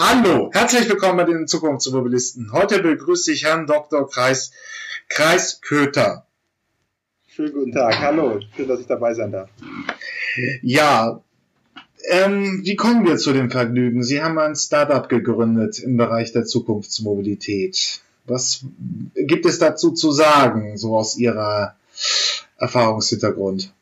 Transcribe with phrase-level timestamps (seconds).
[0.00, 2.52] Hallo, herzlich willkommen bei den Zukunftsmobilisten.
[2.52, 4.08] Heute begrüße ich Herrn Dr.
[4.08, 4.52] Kreis,
[5.08, 6.24] Kreis Köter.
[7.26, 9.50] Schönen guten Tag, hallo, schön, dass ich dabei sein darf.
[10.62, 11.20] Ja,
[12.10, 14.04] ähm, wie kommen wir zu dem Vergnügen?
[14.04, 18.00] Sie haben ein Startup gegründet im Bereich der Zukunftsmobilität.
[18.24, 18.64] Was
[19.16, 21.74] gibt es dazu zu sagen, so aus Ihrer
[22.56, 23.74] Erfahrungshintergrund?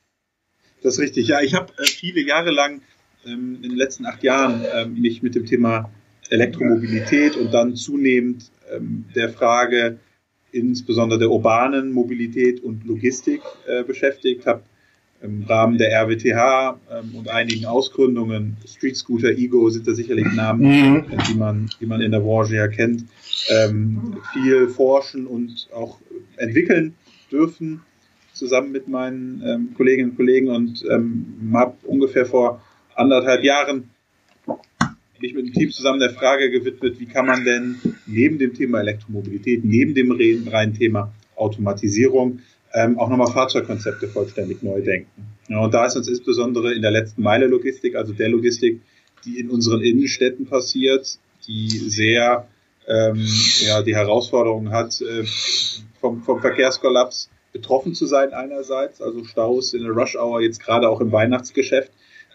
[0.82, 1.28] Das ist richtig.
[1.28, 2.80] Ja, ich habe äh, viele Jahre lang
[3.26, 5.90] ähm, in den letzten acht Jahren ähm, mich mit dem Thema
[6.30, 9.98] Elektromobilität und dann zunehmend ähm, der Frage
[10.52, 14.62] insbesondere der urbanen Mobilität und Logistik äh, beschäftigt, habe
[15.22, 20.64] im Rahmen der RWTH ähm, und einigen Ausgründungen, Street Scooter, Ego sind da sicherlich Namen.
[21.10, 23.04] Äh, die, man, die man in der Branche ja kennt,
[23.48, 25.98] ähm, viel forschen und auch
[26.36, 26.94] entwickeln
[27.30, 27.80] dürfen,
[28.32, 32.62] zusammen mit meinen ähm, Kolleginnen und Kollegen und ähm, habe ungefähr vor
[32.94, 33.90] anderthalb Jahren
[35.20, 37.76] mich mit dem Team zusammen der Frage gewidmet, wie kann man denn
[38.06, 40.10] neben dem Thema Elektromobilität, neben dem
[40.48, 42.40] reinen Thema Automatisierung
[42.72, 45.28] ähm, auch nochmal Fahrzeugkonzepte vollständig neu denken.
[45.48, 48.80] Ja, und da ist uns insbesondere in der letzten Meile Logistik, also der Logistik,
[49.24, 52.48] die in unseren Innenstädten passiert, die sehr
[52.86, 53.26] ähm,
[53.60, 55.24] ja, die Herausforderung hat, äh,
[56.00, 60.88] vom, vom Verkehrskollaps betroffen zu sein einerseits, also Staus in der Rush Hour, jetzt gerade
[60.88, 61.90] auch im Weihnachtsgeschäft,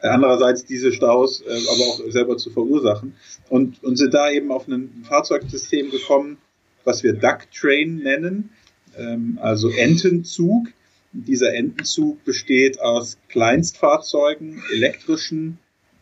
[0.09, 3.13] andererseits diese Staus äh, aber auch selber zu verursachen
[3.49, 6.37] und, und sind da eben auf ein Fahrzeugsystem gekommen,
[6.83, 8.49] was wir Duck Train nennen,
[8.97, 10.67] ähm, also Entenzug.
[11.13, 15.59] Dieser Entenzug besteht aus Kleinstfahrzeugen, elektrischen,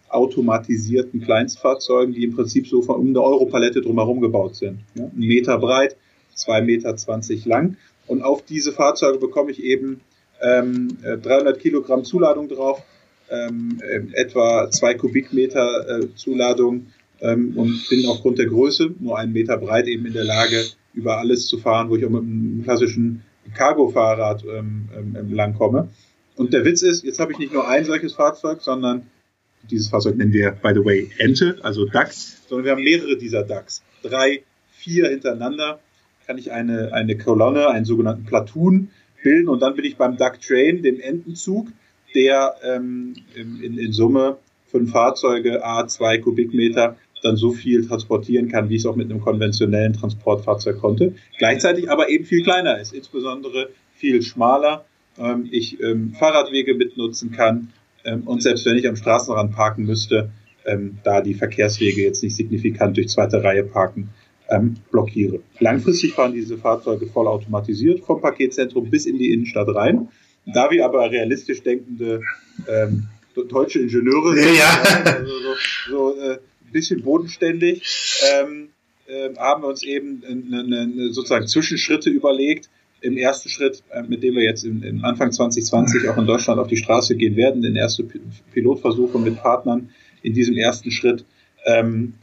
[0.09, 4.79] automatisierten Kleinstfahrzeugen, die im Prinzip so von um eine Europalette drumherum gebaut sind.
[4.95, 5.05] Ja?
[5.05, 5.97] Ein Meter breit,
[6.33, 7.77] zwei Meter zwanzig lang.
[8.07, 10.01] Und auf diese Fahrzeuge bekomme ich eben
[10.41, 12.83] ähm, 300 äh, Kilogramm Zuladung drauf
[13.31, 16.87] ähm, ähm, etwa zwei Kubikmeter äh, Zuladung
[17.21, 20.63] ähm, und bin aufgrund der Größe, nur einen Meter breit, eben in der Lage,
[20.93, 25.89] über alles zu fahren, wo ich auch mit einem klassischen Cargo-Fahrrad ähm, ähm, langkomme.
[26.35, 29.07] Und der Witz ist, jetzt habe ich nicht nur ein solches Fahrzeug, sondern
[29.69, 33.43] dieses Fahrzeug nennen wir, by the way, Ente, also DAX, sondern wir haben mehrere dieser
[33.43, 33.83] DAX.
[34.03, 35.79] Drei, vier hintereinander
[36.25, 38.89] kann ich eine, eine Kolonne, einen sogenannten Platoon
[39.23, 41.67] bilden und dann bin ich beim Duck Train, dem Entenzug,
[42.15, 44.37] der ähm, in, in Summe
[44.67, 49.21] fünf Fahrzeuge, A, zwei Kubikmeter, dann so viel transportieren kann, wie es auch mit einem
[49.21, 51.15] konventionellen Transportfahrzeug konnte.
[51.37, 54.85] Gleichzeitig aber eben viel kleiner ist, insbesondere viel schmaler.
[55.17, 57.73] Ähm, ich ähm, Fahrradwege mitnutzen kann
[58.05, 60.29] ähm, und selbst wenn ich am Straßenrand parken müsste,
[60.65, 64.09] ähm, da die Verkehrswege jetzt nicht signifikant durch zweite Reihe parken,
[64.49, 65.39] ähm, blockiere.
[65.59, 70.09] Langfristig fahren diese Fahrzeuge vollautomatisiert vom Paketzentrum bis in die Innenstadt rein.
[70.53, 72.21] Da wir aber realistisch denkende
[72.67, 73.07] ähm,
[73.49, 74.81] deutsche Ingenieure sind, ja.
[75.05, 75.55] also so,
[75.89, 77.83] so äh, ein bisschen bodenständig,
[78.33, 78.69] ähm,
[79.07, 82.69] äh, haben wir uns eben eine, eine, sozusagen Zwischenschritte überlegt.
[83.01, 86.59] Im ersten Schritt, äh, mit dem wir jetzt im, im, Anfang 2020 auch in Deutschland
[86.59, 88.11] auf die Straße gehen werden, den ersten
[88.51, 89.89] Pilotversuche mit Partnern
[90.21, 91.23] in diesem ersten Schritt,
[91.65, 92.15] ähm,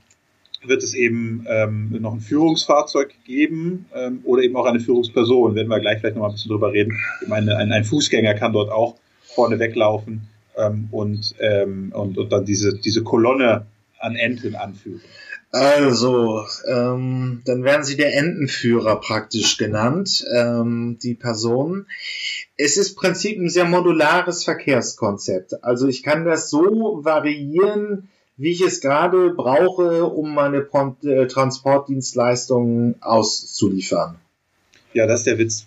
[0.69, 5.54] wird es eben ähm, noch ein Führungsfahrzeug geben ähm, oder eben auch eine Führungsperson.
[5.54, 6.99] Werden wir gleich vielleicht noch ein bisschen drüber reden.
[7.22, 12.32] Ich meine, ein, ein Fußgänger kann dort auch vorne weglaufen ähm, und, ähm, und, und
[12.32, 13.66] dann diese, diese Kolonne
[13.99, 15.00] an Enten anführen.
[15.53, 21.87] Also, ähm, dann werden sie der Entenführer praktisch genannt, ähm, die Person.
[22.56, 25.65] Es ist im Prinzip ein sehr modulares Verkehrskonzept.
[25.65, 32.97] Also ich kann das so variieren, wie ich es gerade brauche, um meine äh, Transportdienstleistungen
[33.01, 34.17] auszuliefern.
[34.93, 35.67] Ja, das ist der Witz.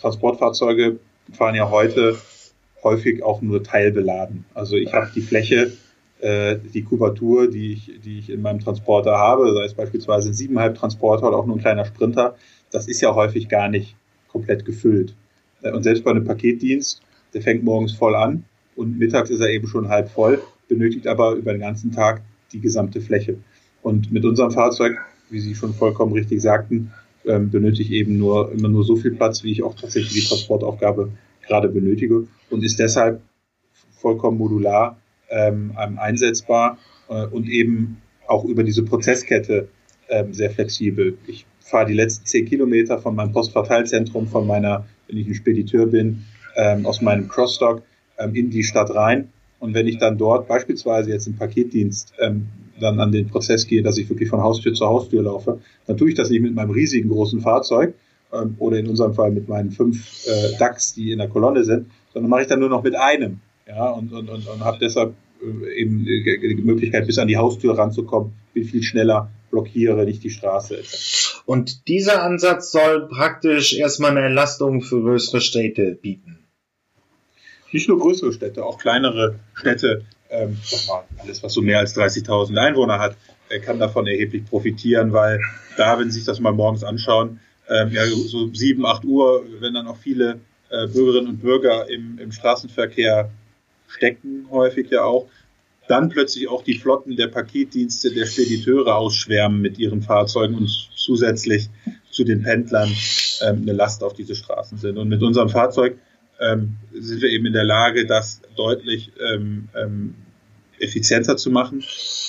[0.00, 0.98] Transportfahrzeuge
[1.32, 2.16] fahren ja heute
[2.82, 4.44] häufig auch nur teilbeladen.
[4.54, 5.72] Also ich habe die Fläche,
[6.20, 10.34] äh, die Kubatur, die ich, die ich in meinem Transporter habe, sei es beispielsweise ein
[10.34, 12.36] 7,5 Transporter oder auch nur ein kleiner Sprinter,
[12.70, 13.96] das ist ja häufig gar nicht
[14.28, 15.14] komplett gefüllt.
[15.62, 17.02] Äh, und selbst bei einem Paketdienst,
[17.34, 18.44] der fängt morgens voll an
[18.76, 22.22] und mittags ist er eben schon halb voll benötigt aber über den ganzen Tag
[22.52, 23.38] die gesamte Fläche.
[23.82, 24.98] Und mit unserem Fahrzeug,
[25.30, 26.92] wie Sie schon vollkommen richtig sagten,
[27.24, 30.28] ähm, benötige ich eben nur immer nur so viel Platz, wie ich auch tatsächlich die
[30.28, 31.10] Transportaufgabe
[31.46, 33.20] gerade benötige und ist deshalb
[33.90, 34.96] vollkommen modular
[35.30, 36.78] ähm, einsetzbar
[37.08, 39.68] äh, und eben auch über diese Prozesskette
[40.08, 41.18] ähm, sehr flexibel.
[41.26, 45.86] Ich fahre die letzten zehn Kilometer von meinem Postverteilzentrum, von meiner, wenn ich ein Spediteur
[45.86, 46.24] bin,
[46.56, 47.82] ähm, aus meinem Crossstock
[48.18, 52.48] ähm, in die Stadt rein und wenn ich dann dort beispielsweise jetzt im Paketdienst ähm,
[52.80, 56.10] dann an den Prozess gehe, dass ich wirklich von Haustür zu Haustür laufe, dann tue
[56.10, 57.94] ich das nicht mit meinem riesigen großen Fahrzeug
[58.32, 61.86] ähm, oder in unserem Fall mit meinen fünf äh, DAX, die in der Kolonne sind,
[62.12, 63.40] sondern mache ich dann nur noch mit einem.
[63.66, 67.78] Ja, und, und, und, und habe deshalb äh, eben die Möglichkeit, bis an die Haustür
[67.78, 70.82] ranzukommen, bin viel schneller, blockiere nicht die Straße.
[71.46, 76.35] Und dieser Ansatz soll praktisch erstmal eine Entlastung für größere Städte bieten.
[77.72, 80.56] Nicht nur größere Städte, auch kleinere Städte, ähm,
[81.18, 83.16] alles was so mehr als 30.000 Einwohner hat,
[83.48, 85.40] äh, kann davon erheblich profitieren, weil
[85.76, 89.74] da, wenn Sie sich das mal morgens anschauen, ähm, ja, so 7, 8 Uhr, wenn
[89.74, 90.40] dann auch viele
[90.70, 93.30] äh, Bürgerinnen und Bürger im, im Straßenverkehr
[93.88, 95.28] stecken, häufig ja auch,
[95.88, 101.68] dann plötzlich auch die Flotten der Paketdienste der Spediteure ausschwärmen mit ihren Fahrzeugen und zusätzlich
[102.10, 102.92] zu den Pendlern
[103.42, 104.98] ähm, eine Last auf diese Straßen sind.
[104.98, 105.98] Und mit unserem Fahrzeug
[106.40, 110.14] ähm, sind wir eben in der Lage, das deutlich ähm, ähm,
[110.78, 111.82] effizienter zu machen,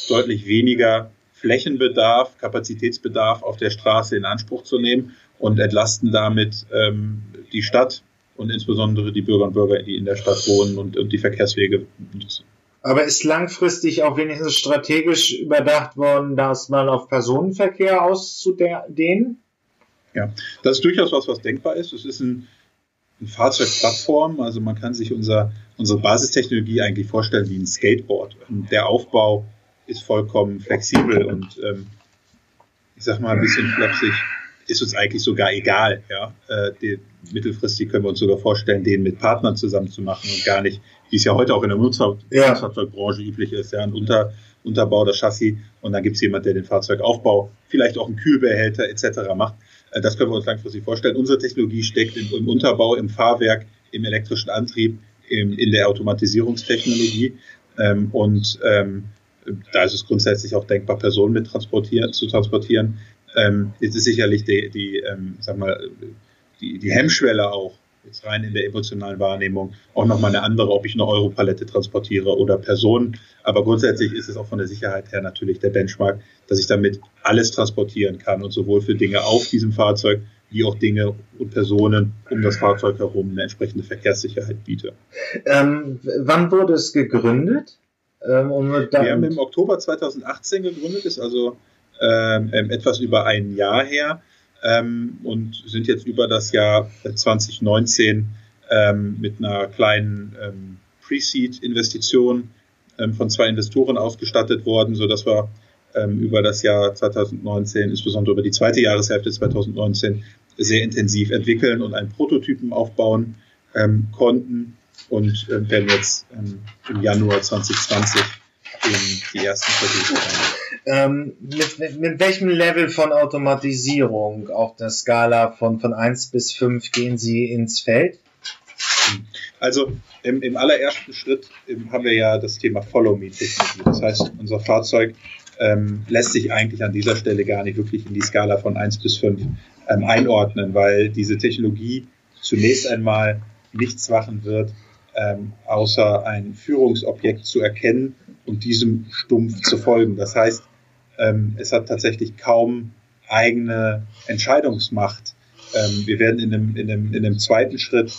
[0.10, 7.22] deutlich weniger Flächenbedarf, Kapazitätsbedarf auf der Straße in Anspruch zu nehmen und entlasten damit ähm,
[7.52, 8.02] die Stadt
[8.36, 11.86] und insbesondere die Bürger und Bürger, die in der Stadt wohnen und, und die Verkehrswege
[12.14, 12.46] nutzen.
[12.82, 19.42] Aber ist langfristig auch wenigstens strategisch überdacht worden, das mal auf Personenverkehr auszudehnen?
[20.14, 20.32] Ja,
[20.64, 21.92] das ist durchaus was, was denkbar ist.
[21.94, 22.48] Es ist ein,
[23.26, 28.36] Fahrzeugplattform, also man kann sich unser, unsere Basistechnologie eigentlich vorstellen wie ein Skateboard.
[28.48, 29.46] Und der Aufbau
[29.88, 31.88] ist vollkommen flexibel und ähm,
[32.96, 34.12] ich sag mal ein bisschen flapsig,
[34.68, 36.04] ist uns eigentlich sogar egal.
[36.10, 36.34] Ja?
[36.48, 37.00] Äh, die,
[37.32, 40.82] mittelfristig können wir uns sogar vorstellen, den mit Partnern zusammen zu machen und gar nicht,
[41.10, 43.28] wie es ja heute auch in der Nutzfahrzeugbranche ja.
[43.28, 46.64] üblich ist, ja, ein Unter, Unterbau, das Chassis und dann gibt es jemand, der den
[46.64, 49.34] Fahrzeugaufbau, vielleicht auch einen Kühlbehälter etc.
[49.36, 49.56] macht.
[49.98, 51.16] Äh, das können wir uns langfristig vorstellen.
[51.16, 55.00] Unsere Technologie steckt im, Unterbau, im Fahrwerk, im elektrischen Antrieb,
[55.30, 57.34] in der Automatisierungstechnologie
[57.78, 59.06] ähm, und ähm,
[59.72, 63.00] da ist es grundsätzlich auch denkbar, Personen mit transportieren, zu transportieren.
[63.36, 65.90] Ähm, jetzt ist sicherlich die, die ähm, sag mal,
[66.60, 67.74] die, die Hemmschwelle auch,
[68.08, 72.36] jetzt rein in der emotionalen Wahrnehmung, auch nochmal eine andere, ob ich eine Europalette transportiere
[72.38, 73.18] oder Personen.
[73.44, 77.00] Aber grundsätzlich ist es auch von der Sicherheit her natürlich der Benchmark, dass ich damit
[77.22, 82.14] alles transportieren kann und sowohl für Dinge auf diesem Fahrzeug wie auch Dinge und Personen
[82.30, 84.94] um das Fahrzeug herum eine entsprechende Verkehrssicherheit biete.
[85.46, 87.78] Ähm, wann wurde es gegründet?
[88.26, 91.58] Ähm, Wir haben im Oktober 2018 gegründet, ist also
[92.00, 94.22] ähm, etwas über ein Jahr her
[94.64, 98.28] ähm, und sind jetzt über das Jahr 2019
[98.70, 102.50] ähm, mit einer kleinen ähm, Pre-Seed-Investition
[102.98, 105.50] ähm, von zwei Investoren ausgestattet worden, so dass wir
[105.96, 110.24] ähm, über das Jahr 2019, insbesondere über die zweite Jahreshälfte 2019,
[110.58, 113.36] sehr intensiv entwickeln und einen Prototypen aufbauen
[113.76, 114.76] ähm, konnten
[115.10, 116.26] und werden jetzt
[116.90, 118.20] im Januar 2020
[118.86, 125.52] in die ersten Versuche ähm, mit, mit, mit welchem Level von Automatisierung auf der Skala
[125.52, 128.20] von, von 1 bis 5 gehen Sie ins Feld?
[129.60, 129.92] Also
[130.24, 133.82] im, im allerersten Schritt im, haben wir ja das Thema Follow-Me-Technologie.
[133.84, 135.16] Das heißt, unser Fahrzeug
[135.60, 139.00] ähm, lässt sich eigentlich an dieser Stelle gar nicht wirklich in die Skala von 1
[139.00, 139.42] bis 5
[139.90, 142.08] ähm, einordnen, weil diese Technologie
[142.42, 143.42] zunächst einmal
[143.74, 144.72] nichts machen wird,
[145.16, 148.16] ähm, außer ein Führungsobjekt zu erkennen
[148.48, 150.16] und diesem stumpf zu folgen.
[150.16, 150.64] Das heißt,
[151.20, 152.92] ähm, es hat tatsächlich kaum
[153.28, 155.36] eigene Entscheidungsmacht.
[155.76, 158.12] Ähm, wir werden in einem, in einem, in einem zweiten Schritt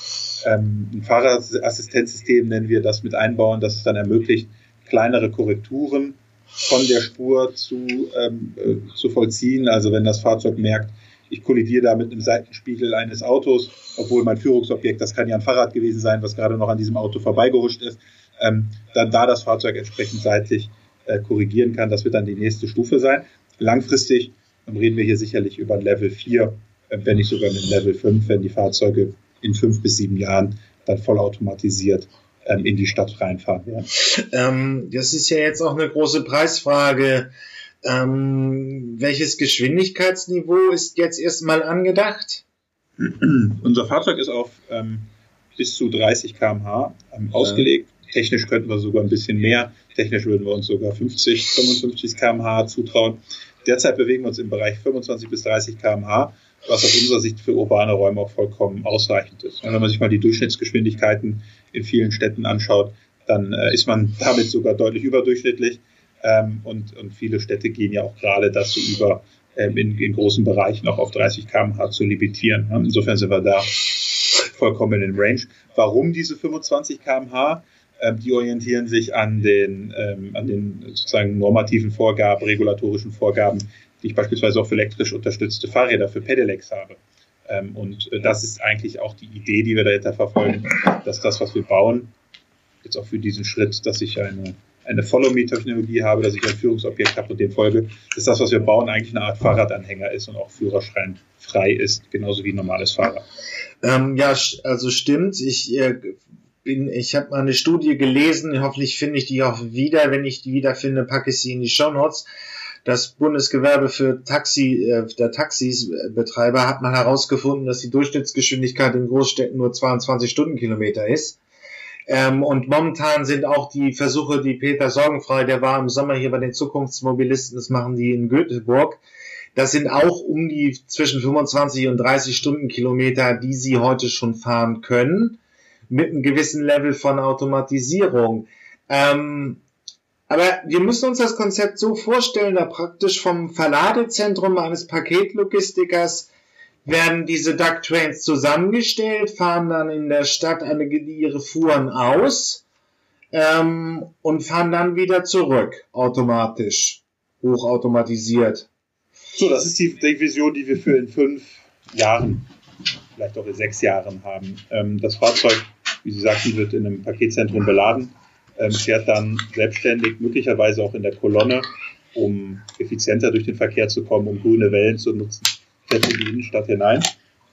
[0.44, 4.48] ähm, ein Fahrerassistenzsystem, nennen wir das, mit einbauen, das es dann ermöglicht,
[4.86, 6.14] kleinere Korrekturen
[6.46, 7.86] von der Spur zu,
[8.16, 9.68] ähm, äh, zu vollziehen.
[9.68, 10.90] Also wenn das Fahrzeug merkt,
[11.30, 15.42] ich kollidiere da mit einem Seitenspiegel eines Autos, obwohl mein Führungsobjekt, das kann ja ein
[15.42, 17.98] Fahrrad gewesen sein, was gerade noch an diesem Auto vorbeigehuscht ist,
[18.40, 20.70] ähm, dann da das Fahrzeug entsprechend seitlich
[21.06, 21.90] äh, korrigieren kann.
[21.90, 23.24] Das wird dann die nächste Stufe sein.
[23.58, 24.32] Langfristig
[24.66, 26.52] ähm, reden wir hier sicherlich über ein Level 4,
[26.88, 30.58] äh, wenn nicht sogar mit Level 5, wenn die Fahrzeuge in fünf bis sieben Jahren
[30.84, 32.08] dann vollautomatisiert
[32.46, 33.86] ähm, in die Stadt reinfahren werden.
[34.32, 37.30] Ähm, das ist ja jetzt auch eine große Preisfrage.
[37.84, 42.44] Ähm, welches Geschwindigkeitsniveau ist jetzt erstmal angedacht?
[43.62, 45.00] Unser Fahrzeug ist auf ähm,
[45.56, 47.88] bis zu 30 km/h ähm, ausgelegt.
[48.12, 49.72] Technisch könnten wir sogar ein bisschen mehr.
[49.94, 53.18] Technisch würden wir uns sogar 50, 55 km/h zutrauen.
[53.66, 56.32] Derzeit bewegen wir uns im Bereich 25 bis 30 km/h,
[56.68, 59.62] was aus unserer Sicht für urbane Räume auch vollkommen ausreichend ist.
[59.62, 62.92] Und wenn man sich mal die Durchschnittsgeschwindigkeiten in vielen Städten anschaut,
[63.26, 65.80] dann äh, ist man damit sogar deutlich überdurchschnittlich.
[66.22, 69.22] Ähm, und, und viele Städte gehen ja auch gerade dazu über,
[69.56, 72.70] ähm, in, in großen Bereichen auch auf 30 km/h zu limitieren.
[72.72, 73.60] Insofern sind wir da
[74.58, 75.42] vollkommen in Range.
[75.76, 77.62] Warum diese 25 km/h?
[78.00, 83.58] Ähm, die orientieren sich an den, ähm, an den sozusagen normativen Vorgaben, regulatorischen Vorgaben,
[84.02, 86.96] die ich beispielsweise auch für elektrisch unterstützte Fahrräder, für Pedelecs habe.
[87.48, 90.68] Ähm, und äh, das ist eigentlich auch die Idee, die wir dahinter verfolgen,
[91.04, 92.08] dass das, was wir bauen,
[92.84, 94.54] jetzt auch für diesen Schritt, dass ich eine
[94.88, 98.60] eine Follow-Me-Technologie habe, dass ich ein Führungsobjekt habe und dem folge, dass das, was wir
[98.60, 103.24] bauen, eigentlich eine Art Fahrradanhänger ist und auch führerscheinfrei ist, genauso wie ein normales Fahrrad.
[103.82, 105.40] Ähm, ja, also stimmt.
[105.40, 105.94] Ich äh,
[106.68, 110.10] bin, ich habe mal eine Studie gelesen, hoffentlich finde ich die auch wieder.
[110.10, 112.26] Wenn ich die wiederfinde, packe ich sie in die Show Notes.
[112.84, 119.56] Das Bundesgewerbe für Taxi, äh, der Taxisbetreiber hat mal herausgefunden, dass die Durchschnittsgeschwindigkeit in Großstädten
[119.56, 121.40] nur 22 Stundenkilometer ist.
[122.06, 126.30] Ähm, und momentan sind auch die Versuche, die Peter Sorgenfrei, der war im Sommer hier
[126.30, 128.98] bei den Zukunftsmobilisten, das machen die in Göteborg.
[129.54, 134.82] Das sind auch um die zwischen 25 und 30 Stundenkilometer, die sie heute schon fahren
[134.82, 135.38] können,
[135.88, 138.46] mit einem gewissen Level von Automatisierung.
[138.88, 139.60] Ähm,
[140.28, 146.30] aber wir müssen uns das Konzept so vorstellen, da praktisch vom Verladezentrum eines Paketlogistikers
[146.84, 152.64] werden diese Duck Trains zusammengestellt, fahren dann in der Stadt eine, ihre Fuhren aus
[153.32, 157.02] ähm, und fahren dann wieder zurück, automatisch,
[157.42, 158.68] hochautomatisiert.
[159.12, 161.42] So, das ist die, die Vision, die wir für in fünf
[161.94, 162.46] Jahren,
[163.14, 164.56] vielleicht auch in sechs Jahren haben.
[164.70, 165.62] Ähm, das Fahrzeug,
[166.08, 168.08] wie Sie sagten, wird in einem Paketzentrum beladen,
[168.58, 171.60] ähm, fährt dann selbstständig, möglicherweise auch in der Kolonne,
[172.14, 175.44] um effizienter durch den Verkehr zu kommen, um grüne Wellen zu nutzen
[175.86, 177.02] fährt in die Innenstadt hinein.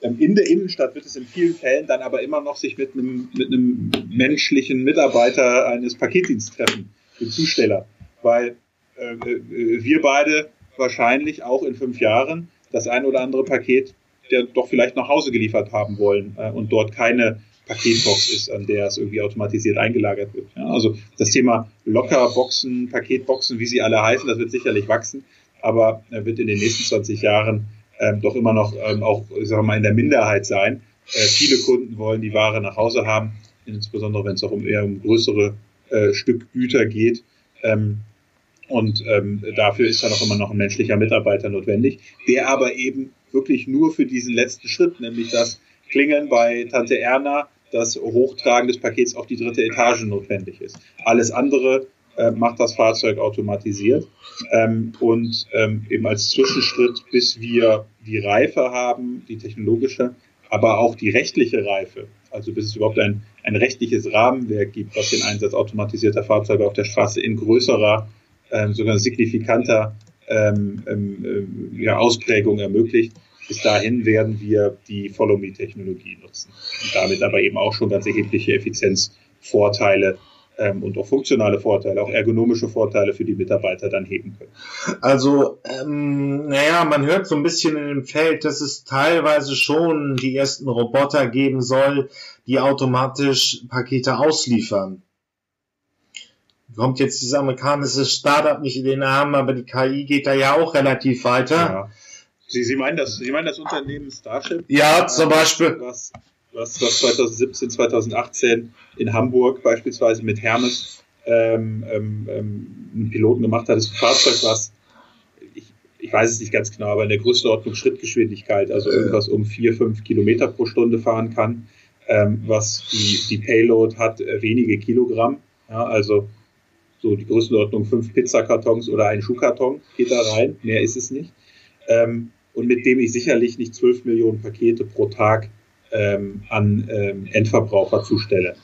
[0.02, 2.94] Ähm, in der Innenstadt wird es in vielen Fällen dann aber immer noch sich mit
[2.94, 7.86] einem, mit einem menschlichen Mitarbeiter eines Paketdienstes treffen, dem Zusteller.
[8.22, 8.56] Weil
[8.96, 9.40] äh, äh,
[9.82, 13.94] wir beide wahrscheinlich auch in fünf Jahren das ein oder andere Paket
[14.30, 18.66] der doch vielleicht nach Hause geliefert haben wollen äh, und dort keine Paketbox ist, an
[18.66, 20.46] der es irgendwie automatisiert eingelagert wird.
[20.56, 25.24] Ja, also das Thema Lockerboxen, Paketboxen, wie sie alle heißen, das wird sicherlich wachsen,
[25.62, 27.66] aber er wird in den nächsten 20 Jahren
[27.98, 30.82] ähm, doch immer noch ähm, auch, sagen wir mal, in der Minderheit sein.
[31.12, 33.32] Äh, viele Kunden wollen die Ware nach Hause haben,
[33.64, 35.54] insbesondere wenn es auch um eher um größere
[35.90, 37.24] äh, Stück Güter geht.
[37.62, 37.98] Ähm,
[38.68, 43.12] und ähm, dafür ist dann auch immer noch ein menschlicher Mitarbeiter notwendig, der aber eben
[43.32, 48.78] wirklich nur für diesen letzten Schritt, nämlich das Klingeln bei Tante Erna, das Hochtragen des
[48.78, 50.78] Pakets auf die dritte Etage notwendig ist.
[51.04, 54.08] Alles andere äh, macht das Fahrzeug automatisiert.
[54.52, 60.14] Ähm, und ähm, eben als Zwischenschritt, bis wir die Reife haben, die technologische,
[60.50, 65.10] aber auch die rechtliche Reife, also bis es überhaupt ein, ein rechtliches Rahmenwerk gibt, was
[65.10, 68.08] den Einsatz automatisierter Fahrzeuge auf der Straße in größerer,
[68.50, 69.96] ähm, sogar signifikanter
[70.28, 73.12] ähm, ähm, ja, Ausprägung ermöglicht.
[73.48, 76.50] Bis dahin werden wir die Follow-Me-Technologie nutzen
[76.82, 80.18] und damit aber eben auch schon ganz erhebliche Effizienzvorteile
[80.58, 84.50] ähm, und auch funktionale Vorteile, auch ergonomische Vorteile für die Mitarbeiter dann heben können.
[85.00, 90.16] Also, ähm, naja, man hört so ein bisschen in dem Feld, dass es teilweise schon
[90.16, 92.08] die ersten Roboter geben soll,
[92.46, 95.02] die automatisch Pakete ausliefern.
[96.74, 100.56] Kommt jetzt dieses amerikanische Startup nicht in den Namen, aber die KI geht da ja
[100.56, 101.56] auch relativ weiter.
[101.56, 101.90] Ja.
[102.46, 104.64] Sie, Sie, meinen das, Sie meinen das Unternehmen Starship?
[104.68, 105.76] Ja, zum Beispiel.
[105.80, 106.12] Was,
[106.52, 113.68] was, was 2017, 2018 in Hamburg beispielsweise mit Hermes ähm, ähm, ähm, einen Piloten gemacht
[113.68, 113.76] hat.
[113.76, 114.72] Das ist ein Fahrzeug, was
[115.54, 115.64] ich,
[115.98, 119.74] ich weiß es nicht ganz genau, aber in der Größenordnung Schrittgeschwindigkeit, also irgendwas um vier,
[119.74, 121.66] fünf Kilometer pro Stunde fahren kann,
[122.06, 125.38] ähm, was die, die Payload hat, äh, wenige Kilogramm.
[125.68, 126.28] Ja, also
[127.02, 131.32] so die Größenordnung fünf Pizzakartons oder ein Schuhkarton geht da rein, mehr ist es nicht.
[131.88, 135.48] Ähm, und mit dem ich sicherlich nicht zwölf Millionen Pakete pro Tag
[135.92, 138.56] ähm, an ähm, Endverbraucher zustelle.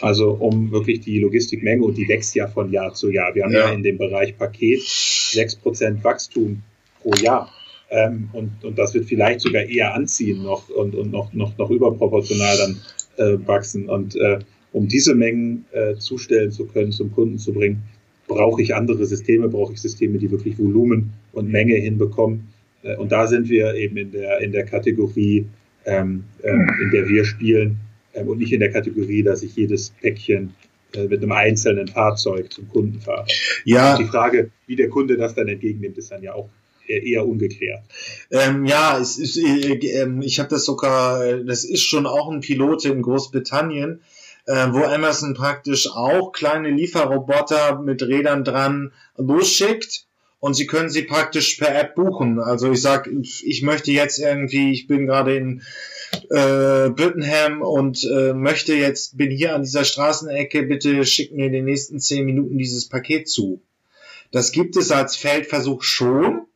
[0.00, 3.34] Also um wirklich die Logistikmenge und die wächst ja von Jahr zu Jahr.
[3.34, 6.62] Wir haben ja, ja in dem Bereich Paket sechs Prozent Wachstum
[7.00, 7.50] pro Jahr.
[7.90, 11.70] Ähm, und, und das wird vielleicht sogar eher anziehen noch und, und noch, noch, noch
[11.70, 12.76] überproportional dann
[13.16, 13.88] äh, wachsen.
[13.88, 14.40] Und äh,
[14.72, 17.82] um diese Mengen äh, zustellen zu können, zum Kunden zu bringen,
[18.26, 22.48] brauche ich andere Systeme, brauche ich Systeme, die wirklich Volumen und Menge hinbekommen.
[22.82, 25.46] Äh, und da sind wir eben in der, in der Kategorie
[25.88, 27.78] ähm, ähm, in der wir spielen
[28.14, 30.54] ähm, und nicht in der Kategorie, dass ich jedes Päckchen
[30.92, 33.26] äh, mit einem einzelnen Fahrzeug zum Kunden fahre.
[33.64, 33.92] Ja.
[33.92, 36.50] Und die Frage, wie der Kunde das dann entgegennimmt, ist dann ja auch
[36.86, 37.82] eher ungeklärt.
[38.30, 42.40] Ähm, ja, es ist, äh, äh, ich habe das sogar, das ist schon auch ein
[42.40, 44.02] Pilot in Großbritannien,
[44.46, 50.07] äh, wo Amazon praktisch auch kleine Lieferroboter mit Rädern dran losschickt
[50.40, 52.38] und Sie können sie praktisch per App buchen.
[52.38, 55.62] Also ich sag, ich möchte jetzt irgendwie, ich bin gerade in
[56.30, 61.52] äh, Brittenham und äh, möchte jetzt, bin hier an dieser Straßenecke, bitte schick mir in
[61.52, 63.62] den nächsten zehn Minuten dieses Paket zu.
[64.30, 66.46] Das gibt es als Feldversuch schon.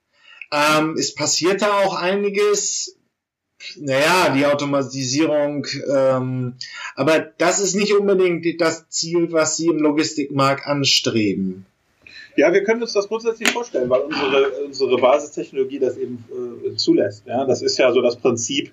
[0.53, 2.97] Ähm, es passiert da auch einiges.
[3.77, 6.55] naja, die Automatisierung, ähm,
[6.95, 11.67] aber das ist nicht unbedingt das Ziel, was Sie im Logistikmarkt anstreben.
[12.37, 16.25] Ja, wir können uns das grundsätzlich vorstellen, weil unsere, unsere Basistechnologie das eben
[16.65, 17.27] äh, zulässt.
[17.27, 18.73] Ja, das ist ja so das Prinzip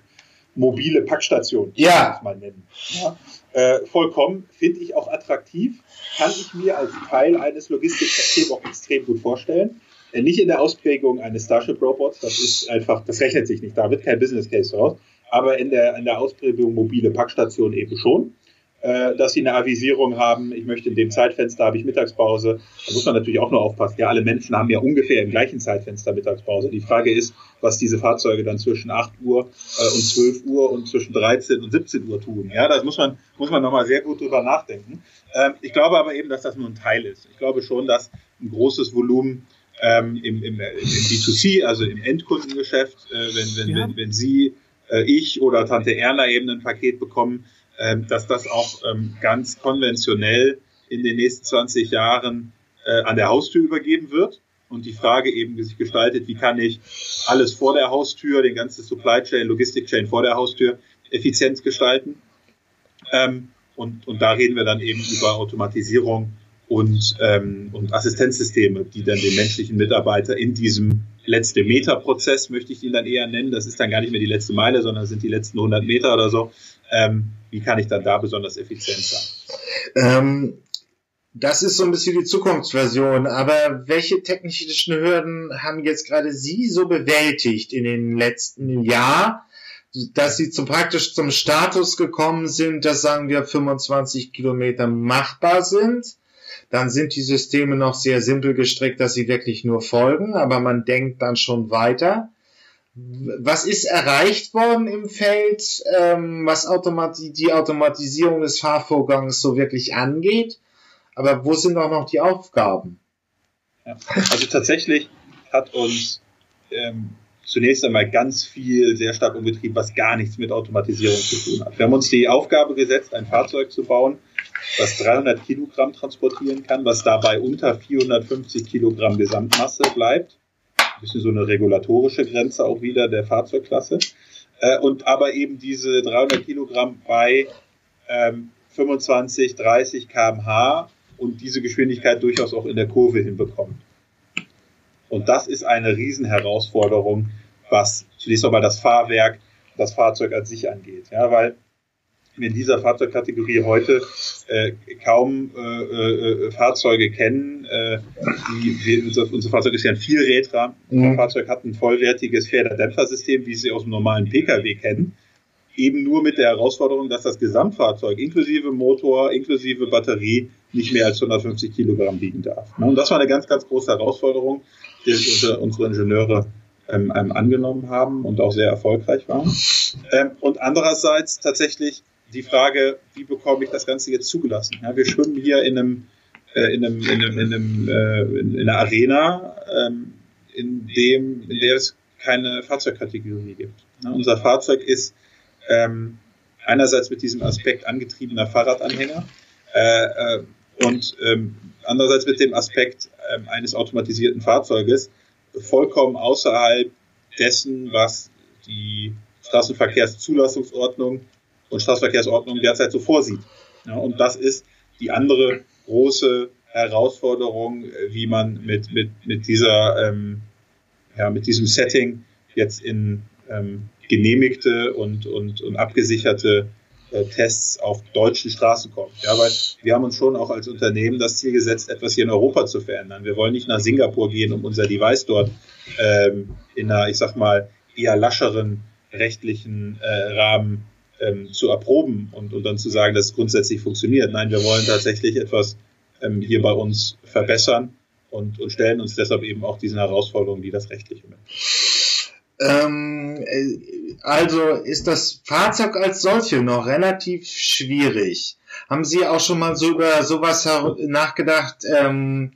[0.54, 2.20] mobile Packstation, ja.
[2.22, 2.66] mal nennen.
[2.88, 3.16] Ja,
[3.52, 5.80] äh, vollkommen, finde ich auch attraktiv,
[6.16, 9.80] kann ich mir als Teil eines Logistiksystems auch extrem gut vorstellen.
[10.12, 13.90] Äh, nicht in der Ausprägung eines Starship-Robots, das ist einfach, das rechnet sich nicht, da
[13.90, 14.98] wird kein Business Case raus,
[15.30, 18.34] aber in der, in der Ausprägung mobile Packstation eben schon
[18.82, 22.60] äh, dass sie eine Avisierung haben, ich möchte in dem Zeitfenster, habe ich Mittagspause.
[22.86, 23.96] Da muss man natürlich auch nur aufpassen.
[23.98, 26.70] Ja, alle Menschen haben ja ungefähr im gleichen Zeitfenster Mittagspause.
[26.70, 30.88] Die Frage ist, was diese Fahrzeuge dann zwischen 8 Uhr äh, und 12 Uhr und
[30.88, 32.50] zwischen 13 und 17 Uhr tun.
[32.54, 35.02] Ja, da muss man, muss man nochmal sehr gut drüber nachdenken.
[35.34, 37.28] Ähm, ich glaube aber eben, dass das nur ein Teil ist.
[37.30, 38.10] Ich glaube schon, dass
[38.40, 39.46] ein großes Volumen
[39.82, 43.88] ähm, im, im, im B2C, also im Endkundengeschäft, äh, wenn, wenn, ja.
[43.88, 44.54] wenn, wenn Sie,
[44.90, 47.44] äh, ich oder Tante Erna eben ein Paket bekommen,
[48.08, 52.52] dass das auch ähm, ganz konventionell in den nächsten 20 Jahren
[52.84, 54.40] äh, an der Haustür übergeben wird.
[54.68, 56.78] Und die Frage eben sich gestaltet, wie kann ich
[57.26, 60.78] alles vor der Haustür, den ganzen Supply Chain, Logistik Chain vor der Haustür
[61.10, 62.22] effizient gestalten.
[63.10, 66.32] Ähm, und, und da reden wir dann eben über Automatisierung
[66.70, 72.84] und, ähm, und Assistenzsysteme, die dann den menschlichen Mitarbeiter in diesem letzte Meter-Prozess, möchte ich
[72.84, 75.24] ihn dann eher nennen, das ist dann gar nicht mehr die letzte Meile, sondern sind
[75.24, 76.52] die letzten 100 Meter oder so,
[76.92, 79.20] ähm, wie kann ich dann da besonders effizient sein?
[79.96, 80.58] Ähm,
[81.34, 86.68] das ist so ein bisschen die Zukunftsversion, aber welche technischen Hürden haben jetzt gerade Sie
[86.68, 89.44] so bewältigt in den letzten Jahr,
[90.14, 96.14] dass Sie zum praktisch zum Status gekommen sind, dass sagen wir 25 Kilometer machbar sind?
[96.70, 100.84] Dann sind die Systeme noch sehr simpel gestrickt, dass sie wirklich nur folgen, aber man
[100.84, 102.30] denkt dann schon weiter
[102.94, 109.94] was ist erreicht worden im Feld, ähm, was Automati die Automatisierung des Fahrvorgangs so wirklich
[109.94, 110.58] angeht?
[111.14, 112.98] Aber wo sind auch noch die Aufgaben?
[113.86, 113.96] Ja.
[114.30, 115.08] Also tatsächlich
[115.52, 116.20] hat uns
[116.70, 117.10] ähm,
[117.44, 121.78] zunächst einmal ganz viel sehr stark umgetrieben, was gar nichts mit Automatisierung zu tun hat.
[121.78, 124.18] Wir haben uns die Aufgabe gesetzt, ein Fahrzeug zu bauen,
[124.78, 130.36] das 300 Kilogramm transportieren kann, was dabei unter 450 Kilogramm Gesamtmasse bleibt
[131.00, 133.98] bisschen so eine regulatorische Grenze auch wieder der Fahrzeugklasse.
[134.60, 137.48] Äh, und aber eben diese 300 Kilogramm bei
[138.08, 143.80] ähm, 25, 30 kmh und diese Geschwindigkeit durchaus auch in der Kurve hinbekommen.
[145.08, 147.30] Und das ist eine Riesenherausforderung,
[147.68, 149.38] was zunächst einmal das Fahrwerk,
[149.76, 151.06] das Fahrzeug an sich angeht.
[151.10, 151.56] Ja, weil
[152.40, 154.02] wir in dieser Fahrzeugkategorie heute
[154.48, 154.72] äh,
[155.04, 157.66] kaum äh, äh, Fahrzeuge kennen.
[157.66, 157.98] Äh,
[158.62, 160.74] die, wir, unser, unser Fahrzeug ist ja ein Vielrädler.
[160.90, 161.04] Mhm.
[161.04, 165.14] Unser Fahrzeug hat ein vollwertiges Federdämpfersystem, wie Sie aus dem normalen Pkw kennen.
[165.76, 171.22] Eben nur mit der Herausforderung, dass das Gesamtfahrzeug inklusive Motor, inklusive Batterie nicht mehr als
[171.22, 172.68] 150 Kilogramm wiegen darf.
[172.78, 174.62] Und das war eine ganz, ganz große Herausforderung,
[175.06, 176.46] die unsere, unsere Ingenieure
[176.88, 179.54] ähm, angenommen haben und auch sehr erfolgreich waren.
[180.12, 184.78] Ähm, und andererseits tatsächlich die Frage, wie bekomme ich das Ganze jetzt zugelassen?
[184.82, 186.06] Ja, wir schwimmen hier in einem,
[186.54, 190.14] äh, in einem, in einem, in, einem äh, in, einer Arena, ähm,
[190.52, 193.80] in dem, in der es keine Fahrzeugkategorie gibt.
[194.04, 195.14] Ja, unser Fahrzeug ist
[195.68, 196.18] ähm,
[196.64, 199.24] einerseits mit diesem Aspekt angetriebener Fahrradanhänger
[199.74, 200.42] äh, äh,
[200.84, 205.10] und ähm, andererseits mit dem Aspekt äh, eines automatisierten Fahrzeuges
[205.58, 206.90] vollkommen außerhalb
[207.38, 208.30] dessen, was
[208.66, 211.22] die Straßenverkehrszulassungsordnung
[211.70, 213.40] und Straßenverkehrsordnung derzeit so vorsieht.
[213.86, 214.66] Ja, und das ist
[215.00, 220.42] die andere große Herausforderung, wie man mit, mit, mit dieser, ähm,
[221.16, 226.68] ja, mit diesem Setting jetzt in ähm, genehmigte und, und, und abgesicherte
[227.10, 229.12] äh, Tests auf deutschen Straßen kommt.
[229.22, 229.50] Ja, weil
[229.82, 232.80] wir haben uns schon auch als Unternehmen das Ziel gesetzt, etwas hier in Europa zu
[232.80, 233.24] verändern.
[233.24, 235.50] Wir wollen nicht nach Singapur gehen, um unser Device dort
[235.98, 240.84] ähm, in einer, ich sag mal, eher lascheren rechtlichen äh, Rahmen
[241.20, 244.32] ähm, zu erproben und, und dann zu sagen, dass es grundsätzlich funktioniert.
[244.32, 245.76] Nein, wir wollen tatsächlich etwas
[246.20, 247.94] ähm, hier bei uns verbessern
[248.30, 251.38] und, und stellen uns deshalb eben auch diesen Herausforderungen, die das Rechtliche mit.
[252.60, 258.56] Ähm, äh, also ist das Fahrzeug als solche noch relativ schwierig.
[258.88, 262.52] Haben Sie auch schon mal so über sowas nachgedacht, ähm,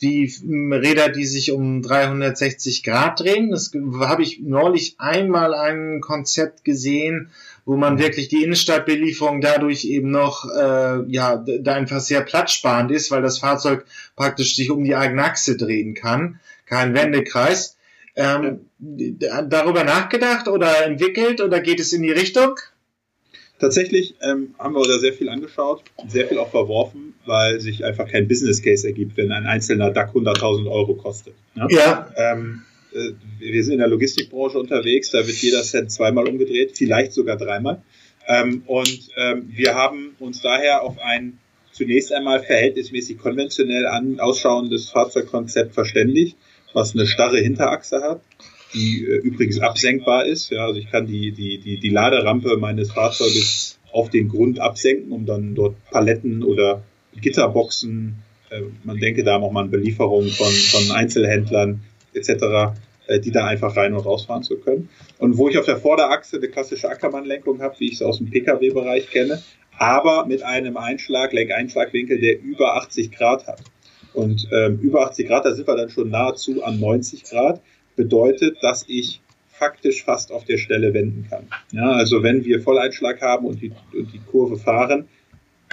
[0.00, 0.32] wie
[0.70, 3.50] Räder, die sich um 360 Grad drehen?
[3.50, 7.30] Das habe ich neulich einmal ein Konzept gesehen,
[7.64, 13.10] wo man wirklich die Innenstadtbelieferung dadurch eben noch, äh, ja, da einfach sehr platzsparend ist,
[13.10, 13.84] weil das Fahrzeug
[14.16, 17.76] praktisch sich um die eigene Achse drehen kann, kein Wendekreis.
[18.16, 22.58] Ähm, darüber nachgedacht oder entwickelt oder geht es in die Richtung?
[23.58, 28.08] Tatsächlich ähm, haben wir da sehr viel angeschaut, sehr viel auch verworfen, weil sich einfach
[28.08, 31.34] kein Business Case ergibt, wenn ein einzelner DAC 100.000 Euro kostet.
[31.56, 31.66] Ja.
[31.68, 32.14] ja.
[32.16, 37.12] Ähm, äh, wir sind in der Logistikbranche unterwegs, da wird jeder Cent zweimal umgedreht, vielleicht
[37.12, 37.82] sogar dreimal.
[38.28, 41.38] Ähm, und ähm, wir haben uns daher auf ein
[41.72, 46.36] zunächst einmal verhältnismäßig konventionell an, ausschauendes Fahrzeugkonzept verständigt,
[46.72, 48.20] was eine starre Hinterachse hat,
[48.74, 50.50] die äh, übrigens absenkbar ist.
[50.50, 55.12] Ja, also ich kann die, die, die, die Laderampe meines Fahrzeuges auf den Grund absenken,
[55.12, 56.82] um dann dort Paletten oder
[57.20, 61.82] Gitterboxen, äh, man denke da auch mal an Belieferungen von, von Einzelhändlern
[62.14, 62.74] etc.,
[63.06, 64.88] äh, die da einfach rein und rausfahren zu können.
[65.18, 68.30] Und wo ich auf der Vorderachse eine klassische Ackermannlenkung habe, wie ich es aus dem
[68.30, 69.42] Pkw-Bereich kenne,
[69.78, 73.62] aber mit einem Einschlag, Lenkeinschlagwinkel, der über 80 Grad hat.
[74.12, 77.60] Und ähm, über 80 Grad, da sind wir dann schon nahezu an 90 Grad,
[77.98, 81.48] bedeutet, dass ich faktisch fast auf der Stelle wenden kann.
[81.72, 85.08] Ja, also wenn wir Volleinschlag haben und die, und die Kurve fahren,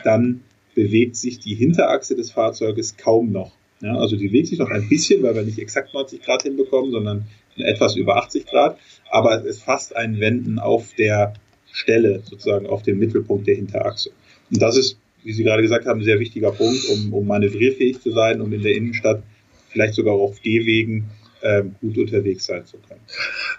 [0.03, 0.41] dann
[0.73, 3.53] bewegt sich die Hinterachse des Fahrzeuges kaum noch.
[3.81, 6.91] Ja, also die bewegt sich noch ein bisschen, weil wir nicht exakt 90 Grad hinbekommen,
[6.91, 8.79] sondern etwas über 80 Grad.
[9.11, 11.33] Aber es ist fast ein Wenden auf der
[11.71, 14.09] Stelle, sozusagen auf dem Mittelpunkt der Hinterachse.
[14.51, 18.01] Und das ist, wie Sie gerade gesagt haben, ein sehr wichtiger Punkt, um, um manövrierfähig
[18.01, 19.21] zu sein und in der Innenstadt
[19.69, 21.05] vielleicht sogar auf Gehwegen
[21.45, 23.01] ähm, gut unterwegs sein zu können.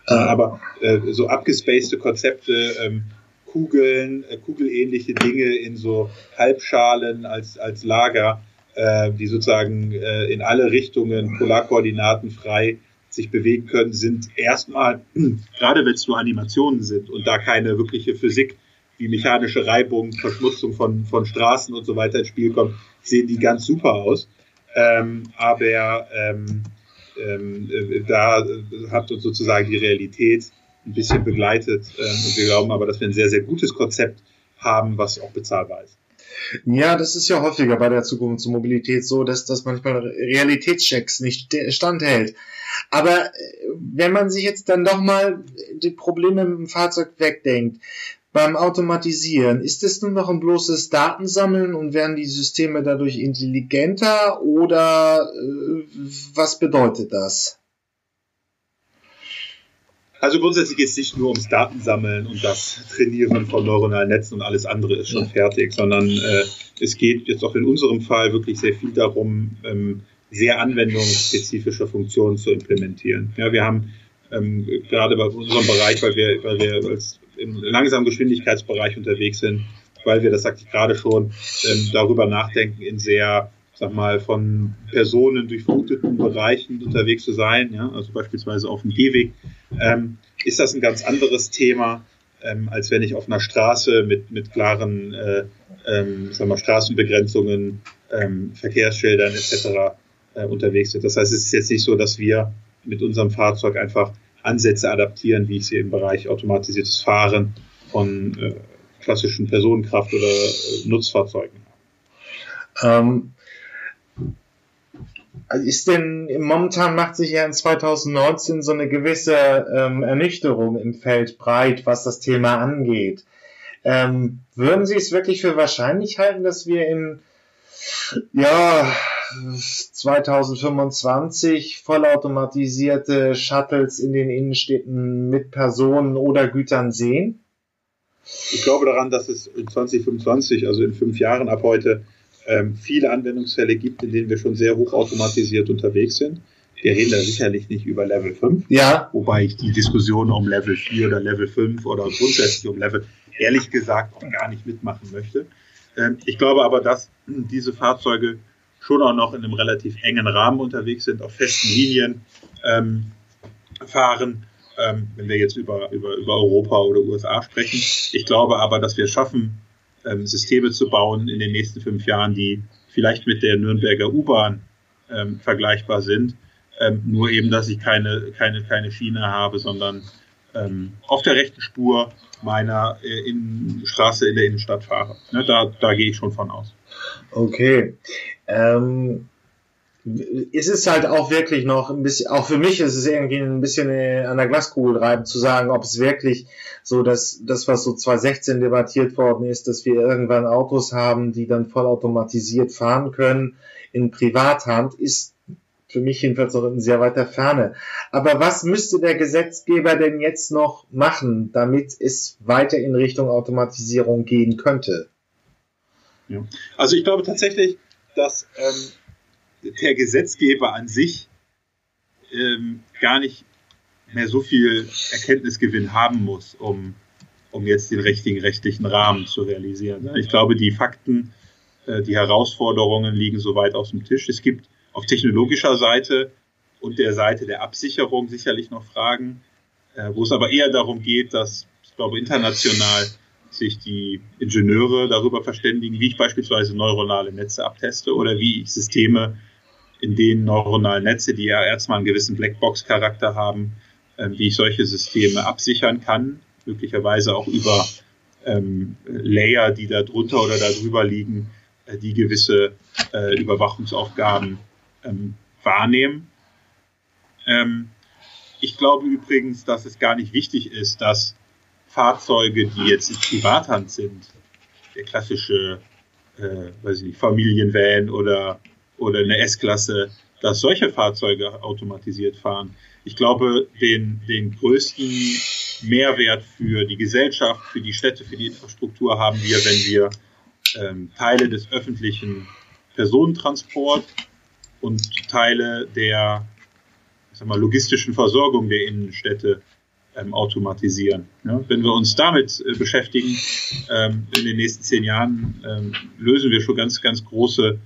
[0.09, 3.05] Äh, aber äh, so abgespacede Konzepte, ähm,
[3.47, 8.43] Kugeln, äh, kugelähnliche Dinge in so Halbschalen als, als Lager,
[8.75, 15.01] äh, die sozusagen äh, in alle Richtungen Polarkoordinaten frei sich bewegen können, sind erstmal,
[15.59, 18.57] gerade wenn es nur Animationen sind und da keine wirkliche Physik
[18.99, 23.39] wie mechanische Reibung, Verschmutzung von, von Straßen und so weiter ins Spiel kommt, sehen die
[23.39, 24.29] ganz super aus.
[24.75, 26.63] Ähm, aber ähm,
[27.19, 28.47] ähm, äh, da
[28.91, 30.51] hat uns sozusagen die Realität
[30.85, 34.23] ein bisschen begleitet ähm, und wir glauben aber, dass wir ein sehr, sehr gutes Konzept
[34.59, 35.97] haben, was auch bezahlbar ist.
[36.65, 42.35] Ja, das ist ja häufiger bei der Zukunftsmobilität so, dass das manchmal Realitätschecks nicht standhält.
[42.91, 43.31] Aber äh,
[43.75, 47.81] wenn man sich jetzt dann doch mal die Probleme mit dem Fahrzeug wegdenkt,
[48.37, 54.43] beim Automatisieren, ist es nur noch ein bloßes Datensammeln und werden die Systeme dadurch intelligenter
[54.43, 55.85] oder äh,
[56.35, 57.59] was bedeutet das?
[60.21, 64.43] Also grundsätzlich geht es nicht nur ums Datensammeln und das Trainieren von neuronalen Netzen und
[64.43, 65.31] alles andere ist schon ja.
[65.31, 66.45] fertig, sondern äh,
[66.79, 72.37] es geht jetzt auch in unserem Fall wirklich sehr viel darum, ähm, sehr anwendungsspezifische Funktionen
[72.37, 73.33] zu implementieren.
[73.39, 73.95] Ja, wir haben
[74.31, 79.65] ähm, gerade bei unserem Bereich, weil wir, weil wir als im langsamen Geschwindigkeitsbereich unterwegs sind,
[80.05, 81.33] weil wir, das sagte ich gerade schon,
[81.69, 87.91] ähm, darüber nachdenken, in sehr, sag mal, von Personen durchfluteten Bereichen unterwegs zu sein, ja,
[87.91, 89.33] also beispielsweise auf dem Gehweg,
[89.81, 92.05] ähm, ist das ein ganz anderes Thema,
[92.43, 95.45] ähm, als wenn ich auf einer Straße mit, mit klaren äh,
[95.87, 97.81] ähm, sagen wir, Straßenbegrenzungen,
[98.13, 99.97] ähm, Verkehrsschildern etc
[100.35, 101.05] äh, unterwegs sind.
[101.05, 102.53] Das heißt, es ist jetzt nicht so, dass wir
[102.85, 104.13] mit unserem Fahrzeug einfach
[104.47, 107.55] Ansätze adaptieren, wie ich sie im Bereich automatisiertes Fahren
[107.91, 108.55] von äh,
[109.01, 111.61] klassischen Personenkraft- oder äh, Nutzfahrzeugen.
[112.83, 113.33] Ähm,
[115.65, 121.39] ist denn momentan macht sich ja in 2019 so eine gewisse ähm, Ernüchterung im Feld
[121.39, 123.25] breit, was das Thema angeht.
[123.85, 127.21] Ähm, würden Sie es wirklich für wahrscheinlich halten, dass wir in
[128.33, 128.93] ja
[129.93, 137.41] 2025 vollautomatisierte Shuttles in den Innenstädten mit Personen oder Gütern sehen?
[138.53, 142.05] Ich glaube daran, dass es in 2025, also in fünf Jahren ab heute,
[142.47, 146.41] ähm, viele Anwendungsfälle gibt, in denen wir schon sehr hochautomatisiert unterwegs sind.
[146.81, 148.67] Wir reden da sicherlich nicht über Level 5.
[148.69, 149.09] Ja.
[149.13, 153.05] Wobei ich die Diskussion um Level 4 oder Level 5 oder grundsätzlich um Level
[153.39, 155.47] ehrlich gesagt auch gar nicht mitmachen möchte.
[155.97, 158.39] Ähm, ich glaube aber, dass diese Fahrzeuge
[158.87, 162.21] schon auch noch in einem relativ engen Rahmen unterwegs sind, auf festen Linien
[162.65, 163.11] ähm,
[163.85, 164.47] fahren,
[164.79, 167.81] ähm, wenn wir jetzt über, über, über Europa oder USA sprechen.
[168.13, 169.59] Ich glaube aber, dass wir schaffen,
[170.05, 174.63] ähm, Systeme zu bauen in den nächsten fünf Jahren, die vielleicht mit der Nürnberger U-Bahn
[175.11, 176.37] ähm, vergleichbar sind.
[176.79, 180.03] Ähm, nur eben, dass ich keine, keine, keine Schiene habe, sondern
[180.55, 185.17] ähm, auf der rechten Spur meiner äh, in Straße in der Innenstadt fahre.
[185.33, 186.73] Ne, da, da gehe ich schon von aus.
[187.31, 187.95] Okay.
[188.47, 189.29] Ähm,
[190.53, 193.61] es ist halt auch wirklich noch ein bisschen, auch für mich ist es irgendwie ein
[193.61, 196.47] bisschen an der Glaskugel reiben zu sagen, ob es wirklich
[196.85, 201.49] so, dass das, was so 2016 debattiert worden ist, dass wir irgendwann Autos haben, die
[201.49, 203.57] dann vollautomatisiert fahren können
[203.91, 205.35] in Privathand, ist
[205.89, 207.75] für mich jedenfalls noch in sehr weiter Ferne.
[208.13, 214.25] Aber was müsste der Gesetzgeber denn jetzt noch machen, damit es weiter in Richtung Automatisierung
[214.25, 215.09] gehen könnte?
[216.29, 216.45] Ja.
[216.77, 217.79] Also ich glaube tatsächlich,
[218.15, 221.29] dass ähm, der Gesetzgeber an sich
[222.33, 223.45] ähm, gar nicht
[224.13, 226.95] mehr so viel Erkenntnisgewinn haben muss, um,
[227.51, 230.11] um jetzt den richtigen rechtlichen Rahmen zu realisieren.
[230.17, 231.33] Ich glaube, die Fakten,
[231.87, 234.29] äh, die Herausforderungen liegen so weit auf dem Tisch.
[234.29, 236.31] Es gibt auf technologischer Seite
[236.81, 239.43] und der Seite der Absicherung sicherlich noch Fragen,
[239.95, 243.07] äh, wo es aber eher darum geht, dass, ich glaube, international
[243.51, 249.39] sich die Ingenieure darüber verständigen, wie ich beispielsweise neuronale Netze abteste oder wie ich Systeme,
[250.01, 253.73] in denen neuronale Netze, die ja erstmal einen gewissen Blackbox-Charakter haben,
[254.17, 257.87] äh, wie ich solche Systeme absichern kann, möglicherweise auch über
[258.45, 261.51] ähm, Layer, die da drunter oder da drüber liegen,
[261.87, 262.77] äh, die gewisse
[263.13, 264.59] äh, Überwachungsaufgaben
[265.05, 266.31] ähm, wahrnehmen.
[267.47, 267.91] Ähm,
[268.61, 271.37] ich glaube übrigens, dass es gar nicht wichtig ist, dass
[271.97, 274.29] Fahrzeuge, die jetzt in Privathand sind,
[274.95, 275.81] der klassische,
[276.37, 278.61] äh, weiß ich nicht, Familienvan oder,
[278.99, 280.11] oder eine S-Klasse,
[280.43, 282.77] dass solche Fahrzeuge automatisiert fahren.
[283.05, 285.09] Ich glaube, den, den größten
[285.89, 290.11] Mehrwert für die Gesellschaft, für die Städte, für die Infrastruktur haben wir, wenn wir
[290.79, 292.47] ähm, Teile des öffentlichen
[292.95, 294.13] Personentransports
[294.83, 296.47] und Teile der
[297.33, 299.63] ich sag mal, logistischen Versorgung der Innenstädte
[300.17, 301.27] ähm, automatisieren.
[301.45, 303.37] Ja, wenn wir uns damit äh, beschäftigen,
[303.91, 307.79] ähm, in den nächsten zehn Jahren ähm, lösen wir schon ganz, ganz große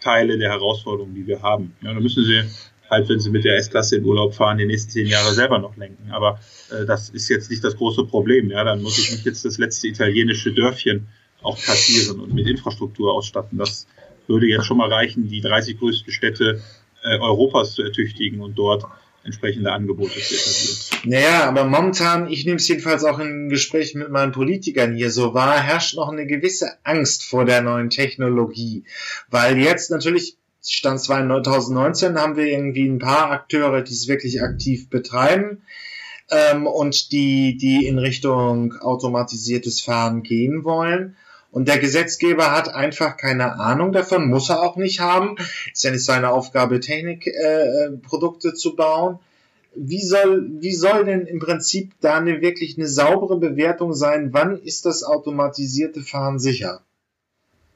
[0.00, 1.74] Teile der Herausforderungen, die wir haben.
[1.82, 2.42] Ja, da müssen Sie
[2.90, 5.76] halt, wenn Sie mit der S-Klasse in Urlaub fahren, die nächsten zehn Jahre selber noch
[5.76, 6.10] lenken.
[6.10, 8.50] Aber äh, das ist jetzt nicht das große Problem.
[8.50, 11.08] Ja, dann muss ich nicht jetzt das letzte italienische Dörfchen
[11.42, 13.58] auch kassieren und mit Infrastruktur ausstatten.
[13.58, 13.86] Das
[14.26, 16.62] würde jetzt schon mal reichen, die 30 größten Städte
[17.02, 18.84] äh, Europas zu ertüchtigen und dort
[19.24, 21.10] entsprechende Angebote zu etablieren.
[21.10, 25.34] Naja, aber momentan, ich nehme es jedenfalls auch in Gesprächen mit meinen Politikern hier so
[25.34, 28.84] wahr, herrscht noch eine gewisse Angst vor der neuen Technologie.
[29.30, 34.90] Weil jetzt natürlich, Stand 2019, haben wir irgendwie ein paar Akteure, die es wirklich aktiv
[34.90, 35.62] betreiben
[36.30, 41.16] ähm, und die, die in Richtung automatisiertes Fahren gehen wollen.
[41.54, 45.36] Und der Gesetzgeber hat einfach keine Ahnung davon, muss er auch nicht haben.
[45.72, 49.20] Ist ja nicht seine Aufgabe, Technikprodukte äh, zu bauen.
[49.76, 54.30] Wie soll, wie soll denn im Prinzip da eine wirklich eine saubere Bewertung sein?
[54.32, 56.80] Wann ist das automatisierte Fahren sicher?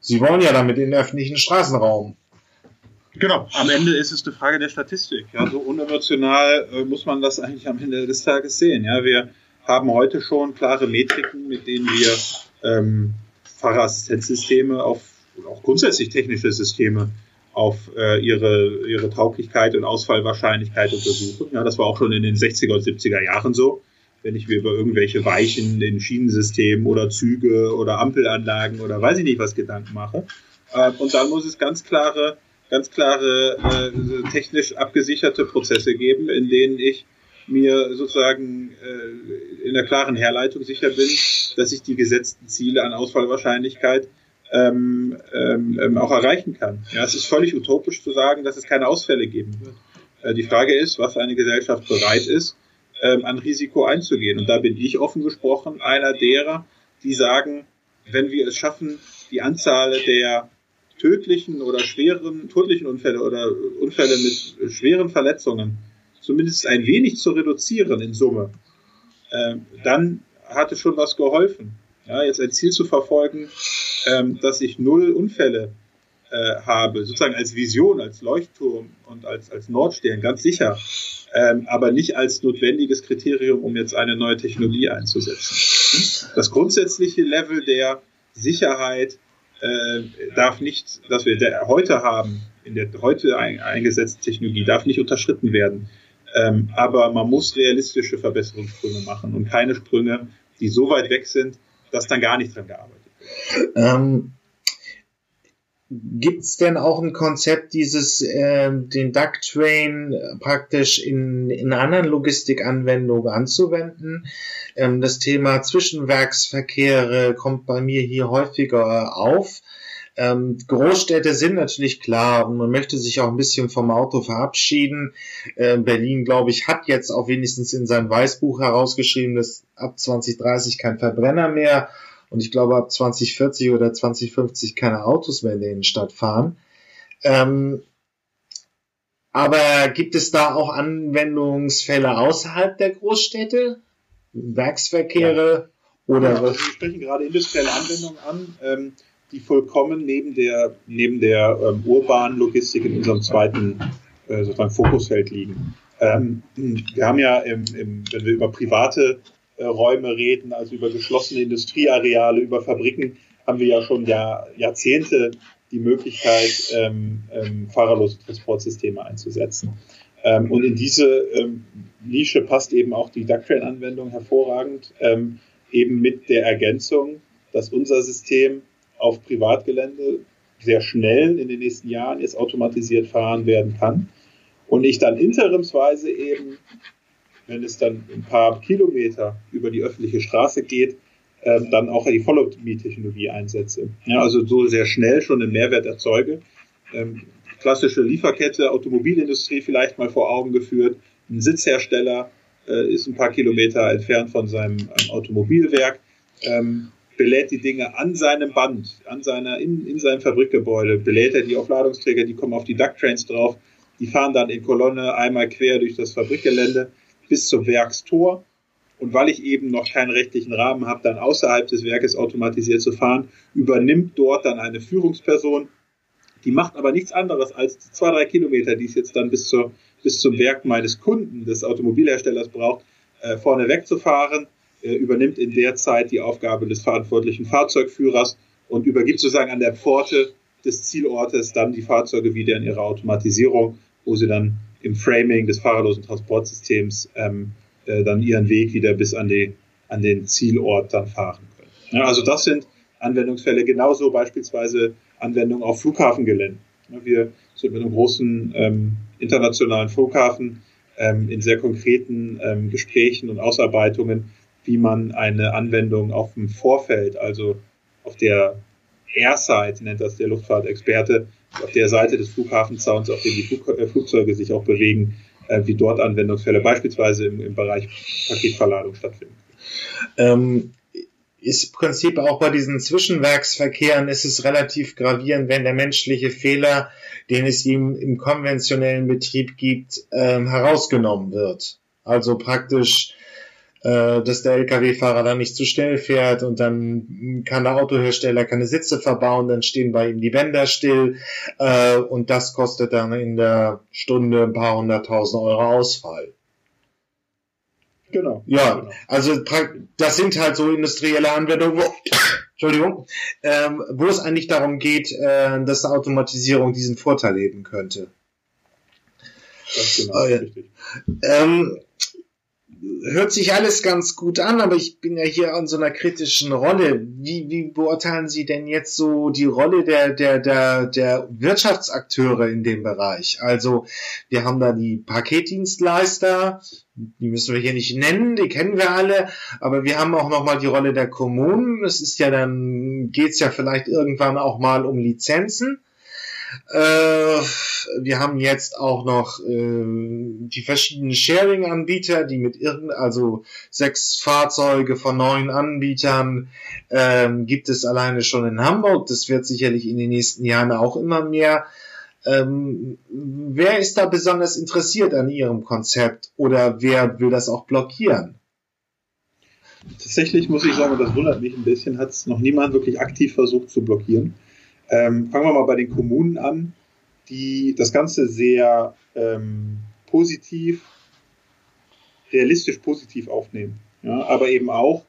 [0.00, 2.16] Sie wollen ja damit in den öffentlichen Straßenraum.
[3.14, 5.26] Genau, am Ende ist es eine Frage der Statistik.
[5.32, 8.82] Ja, so unemotional äh, muss man das eigentlich am Ende des Tages sehen.
[8.82, 9.28] Ja, wir
[9.64, 12.16] haben heute schon klare Metriken, mit denen wir
[12.68, 13.14] ähm,
[13.58, 15.02] Fahrerassistenzsysteme auf,
[15.46, 17.10] auch grundsätzlich technische Systeme
[17.52, 21.48] auf äh, ihre, ihre Tauglichkeit und Ausfallwahrscheinlichkeit untersuchen.
[21.52, 23.82] Ja, das war auch schon in den 60er und 70er Jahren so.
[24.22, 29.24] Wenn ich mir über irgendwelche Weichen in Schienensystemen oder Züge oder Ampelanlagen oder weiß ich
[29.24, 30.24] nicht was Gedanken mache.
[30.72, 32.36] Äh, und dann muss es ganz klare,
[32.70, 37.06] ganz klare äh, technisch abgesicherte Prozesse geben, in denen ich
[37.48, 41.08] mir sozusagen äh, in der klaren Herleitung sicher bin,
[41.56, 44.08] dass ich die gesetzten Ziele an Ausfallwahrscheinlichkeit
[44.52, 46.84] ähm, ähm, ähm, auch erreichen kann.
[46.92, 49.74] Ja, es ist völlig utopisch zu sagen, dass es keine Ausfälle geben wird.
[50.22, 52.56] Äh, die Frage ist, was eine Gesellschaft bereit ist,
[53.02, 54.38] ähm, an Risiko einzugehen.
[54.38, 56.66] Und da bin ich offen gesprochen einer derer,
[57.02, 57.66] die sagen,
[58.10, 58.98] wenn wir es schaffen,
[59.30, 60.48] die Anzahl der
[60.98, 65.78] tödlichen oder schweren, tödlichen Unfälle oder Unfälle mit schweren Verletzungen
[66.28, 68.50] zumindest ein wenig zu reduzieren in Summe,
[69.30, 71.72] äh, dann hat es schon was geholfen.
[72.06, 73.48] Ja, jetzt ein Ziel zu verfolgen,
[74.06, 75.72] ähm, dass ich null Unfälle
[76.30, 80.78] äh, habe, sozusagen als Vision, als Leuchtturm und als, als Nordstern, ganz sicher,
[81.34, 86.28] ähm, aber nicht als notwendiges Kriterium, um jetzt eine neue Technologie einzusetzen.
[86.34, 88.02] Das grundsätzliche Level der
[88.34, 89.18] Sicherheit
[89.60, 90.02] äh,
[90.34, 95.52] darf nicht, das wir heute haben, in der heute ein, eingesetzten Technologie, darf nicht unterschritten
[95.52, 95.88] werden.
[96.34, 100.28] Ähm, aber man muss realistische Verbesserungssprünge machen und keine Sprünge,
[100.60, 101.58] die so weit weg sind,
[101.90, 103.02] dass dann gar nicht dran gearbeitet
[103.54, 103.76] wird.
[103.76, 104.32] Ähm,
[105.90, 112.04] Gibt es denn auch ein Konzept, dieses äh, den Duck Train praktisch in, in anderen
[112.04, 114.26] Logistikanwendungen anzuwenden?
[114.76, 119.62] Ähm, das Thema Zwischenwerksverkehre kommt bei mir hier häufiger auf.
[120.20, 125.14] Ähm, Großstädte sind natürlich klar und man möchte sich auch ein bisschen vom Auto verabschieden.
[125.54, 130.78] Äh, Berlin, glaube ich, hat jetzt auch wenigstens in seinem Weißbuch herausgeschrieben, dass ab 2030
[130.78, 131.88] kein Verbrenner mehr
[132.30, 136.56] und ich glaube ab 2040 oder 2050 keine Autos mehr in der Innenstadt fahren.
[137.22, 137.84] Ähm,
[139.30, 143.80] Aber gibt es da auch Anwendungsfälle außerhalb der Großstädte?
[144.32, 145.70] Werksverkehre
[146.08, 146.14] ja.
[146.16, 148.92] oder ja, also wir sprechen gerade industrielle Anwendungen an, ähm,
[149.32, 153.78] die vollkommen neben der, neben der ähm, urbanen Logistik in unserem zweiten
[154.28, 155.74] äh, sozusagen Fokusfeld liegen.
[156.00, 159.20] Ähm, wir haben ja, im, im, wenn wir über private
[159.56, 165.32] äh, Räume reden, also über geschlossene Industrieareale, über Fabriken, haben wir ja schon Jahr, Jahrzehnte
[165.70, 169.74] die Möglichkeit, ähm, ähm, fahrerlose Transportsysteme einzusetzen.
[170.24, 171.64] Ähm, und in diese ähm,
[172.04, 175.38] Nische passt eben auch die Ducktrain-Anwendung hervorragend, ähm,
[175.70, 177.20] eben mit der Ergänzung,
[177.52, 178.62] dass unser System
[178.98, 180.20] auf Privatgelände
[180.60, 184.08] sehr schnell in den nächsten Jahren jetzt automatisiert fahren werden kann
[184.66, 186.58] und ich dann interimsweise eben,
[187.46, 190.96] wenn es dann ein paar Kilometer über die öffentliche Straße geht,
[191.42, 193.88] ähm, dann auch die Vollautomie-Technologie einsetze.
[194.04, 196.42] Ja, also so sehr schnell schon einen Mehrwert erzeuge.
[196.92, 197.22] Ähm,
[197.60, 200.96] klassische Lieferkette, Automobilindustrie vielleicht mal vor Augen geführt.
[201.30, 202.30] Ein Sitzhersteller
[202.66, 206.00] äh, ist ein paar Kilometer entfernt von seinem ähm, Automobilwerk,
[206.42, 211.42] ähm, belädt die Dinge an seinem Band, an seiner, in, in seinem Fabrikgebäude, belädt er
[211.42, 213.58] die auf Ladungsträger, die kommen auf die Ducktrains drauf,
[214.00, 216.90] die fahren dann in Kolonne einmal quer durch das Fabrikgelände
[217.28, 218.44] bis zum Werkstor
[218.98, 222.92] und weil ich eben noch keinen rechtlichen Rahmen habe, dann außerhalb des Werkes automatisiert zu
[222.92, 225.68] fahren, übernimmt dort dann eine Führungsperson.
[226.44, 229.48] Die macht aber nichts anderes als die zwei, drei Kilometer, die es jetzt dann bis,
[229.48, 232.84] zur, bis zum Werk meines Kunden, des Automobilherstellers braucht,
[233.20, 234.46] äh, vorne wegzufahren,
[234.82, 238.38] übernimmt in der Zeit die Aufgabe des verantwortlichen Fahrzeugführers
[238.68, 240.32] und übergibt sozusagen an der Pforte
[240.64, 245.58] des Zielortes dann die Fahrzeuge wieder in ihre Automatisierung, wo sie dann im Framing des
[245.58, 247.52] fahrerlosen Transportsystems ähm,
[247.86, 249.54] äh, dann ihren Weg wieder bis an, die,
[249.88, 251.70] an den Zielort dann fahren können.
[251.90, 252.66] Ja, also das sind
[253.00, 256.60] Anwendungsfälle, genauso beispielsweise Anwendungen auf Flughafengeländen.
[256.90, 260.62] Ja, wir sind mit einem großen ähm, internationalen Flughafen
[260.96, 264.30] ähm, in sehr konkreten ähm, Gesprächen und Ausarbeitungen,
[264.68, 267.56] wie man eine Anwendung auf dem Vorfeld, also
[268.04, 268.60] auf der
[269.14, 271.26] Airside, nennt das der Luftfahrtexperte,
[271.62, 275.16] auf der Seite des Flughafenzauns, auf dem die Flug, äh, Flugzeuge sich auch bewegen,
[275.48, 277.88] äh, wie dort Anwendungsfälle beispielsweise im, im Bereich
[278.28, 279.34] Paketverladung stattfinden.
[280.18, 280.74] Ähm,
[281.40, 286.90] ist im Prinzip auch bei diesen Zwischenwerksverkehren ist es relativ gravierend, wenn der menschliche Fehler,
[287.30, 291.78] den es ihm im konventionellen Betrieb gibt, ähm, herausgenommen wird.
[292.04, 293.14] Also praktisch
[293.82, 298.66] äh, dass der Lkw-Fahrer dann nicht zu schnell fährt und dann kann der Autohersteller keine
[298.66, 301.16] Sitze verbauen, dann stehen bei ihm die Bänder still
[301.58, 306.32] äh, und das kostet dann in der Stunde ein paar hunderttausend Euro Ausfall.
[308.10, 308.42] Genau.
[308.46, 308.90] Ja, genau.
[309.06, 309.36] also
[309.96, 311.94] das sind halt so industrielle Anwendungen, wo,
[312.52, 313.06] Entschuldigung,
[313.42, 318.08] ähm, wo es eigentlich darum geht, äh, dass Automatisierung diesen Vorteil eben könnte.
[319.76, 320.70] Ganz genau, äh, richtig.
[321.22, 321.78] Ähm,
[323.02, 326.52] hört sich alles ganz gut an, aber ich bin ja hier an so einer kritischen
[326.52, 327.06] Rolle.
[327.18, 332.62] Wie, wie beurteilen Sie denn jetzt so die Rolle der, der, der, der Wirtschaftsakteure in
[332.62, 333.38] dem Bereich?
[333.40, 333.86] Also
[334.28, 336.60] wir haben da die Paketdienstleister,
[336.94, 339.28] die müssen wir hier nicht nennen, die kennen wir alle,
[339.60, 341.84] aber wir haben auch nochmal die Rolle der Kommunen.
[341.84, 345.80] Es ist ja dann, geht's ja vielleicht irgendwann auch mal um Lizenzen.
[346.70, 347.40] Äh,
[348.00, 354.96] wir haben jetzt auch noch äh, die verschiedenen Sharing-Anbieter, die mit irgend, also sechs Fahrzeuge
[354.96, 356.48] von neun Anbietern
[356.90, 359.06] ähm, gibt es alleine schon in Hamburg.
[359.06, 361.66] Das wird sicherlich in den nächsten Jahren auch immer mehr.
[362.24, 368.34] Ähm, wer ist da besonders interessiert an Ihrem Konzept oder wer will das auch blockieren?
[369.98, 373.34] Tatsächlich muss ich sagen, das wundert mich ein bisschen, hat es noch niemand wirklich aktiv
[373.34, 374.34] versucht zu blockieren.
[374.90, 376.72] Ähm, fangen wir mal bei den Kommunen an,
[377.28, 380.82] die das Ganze sehr ähm, positiv,
[382.32, 383.80] realistisch positiv aufnehmen.
[384.02, 385.04] Ja, aber eben auch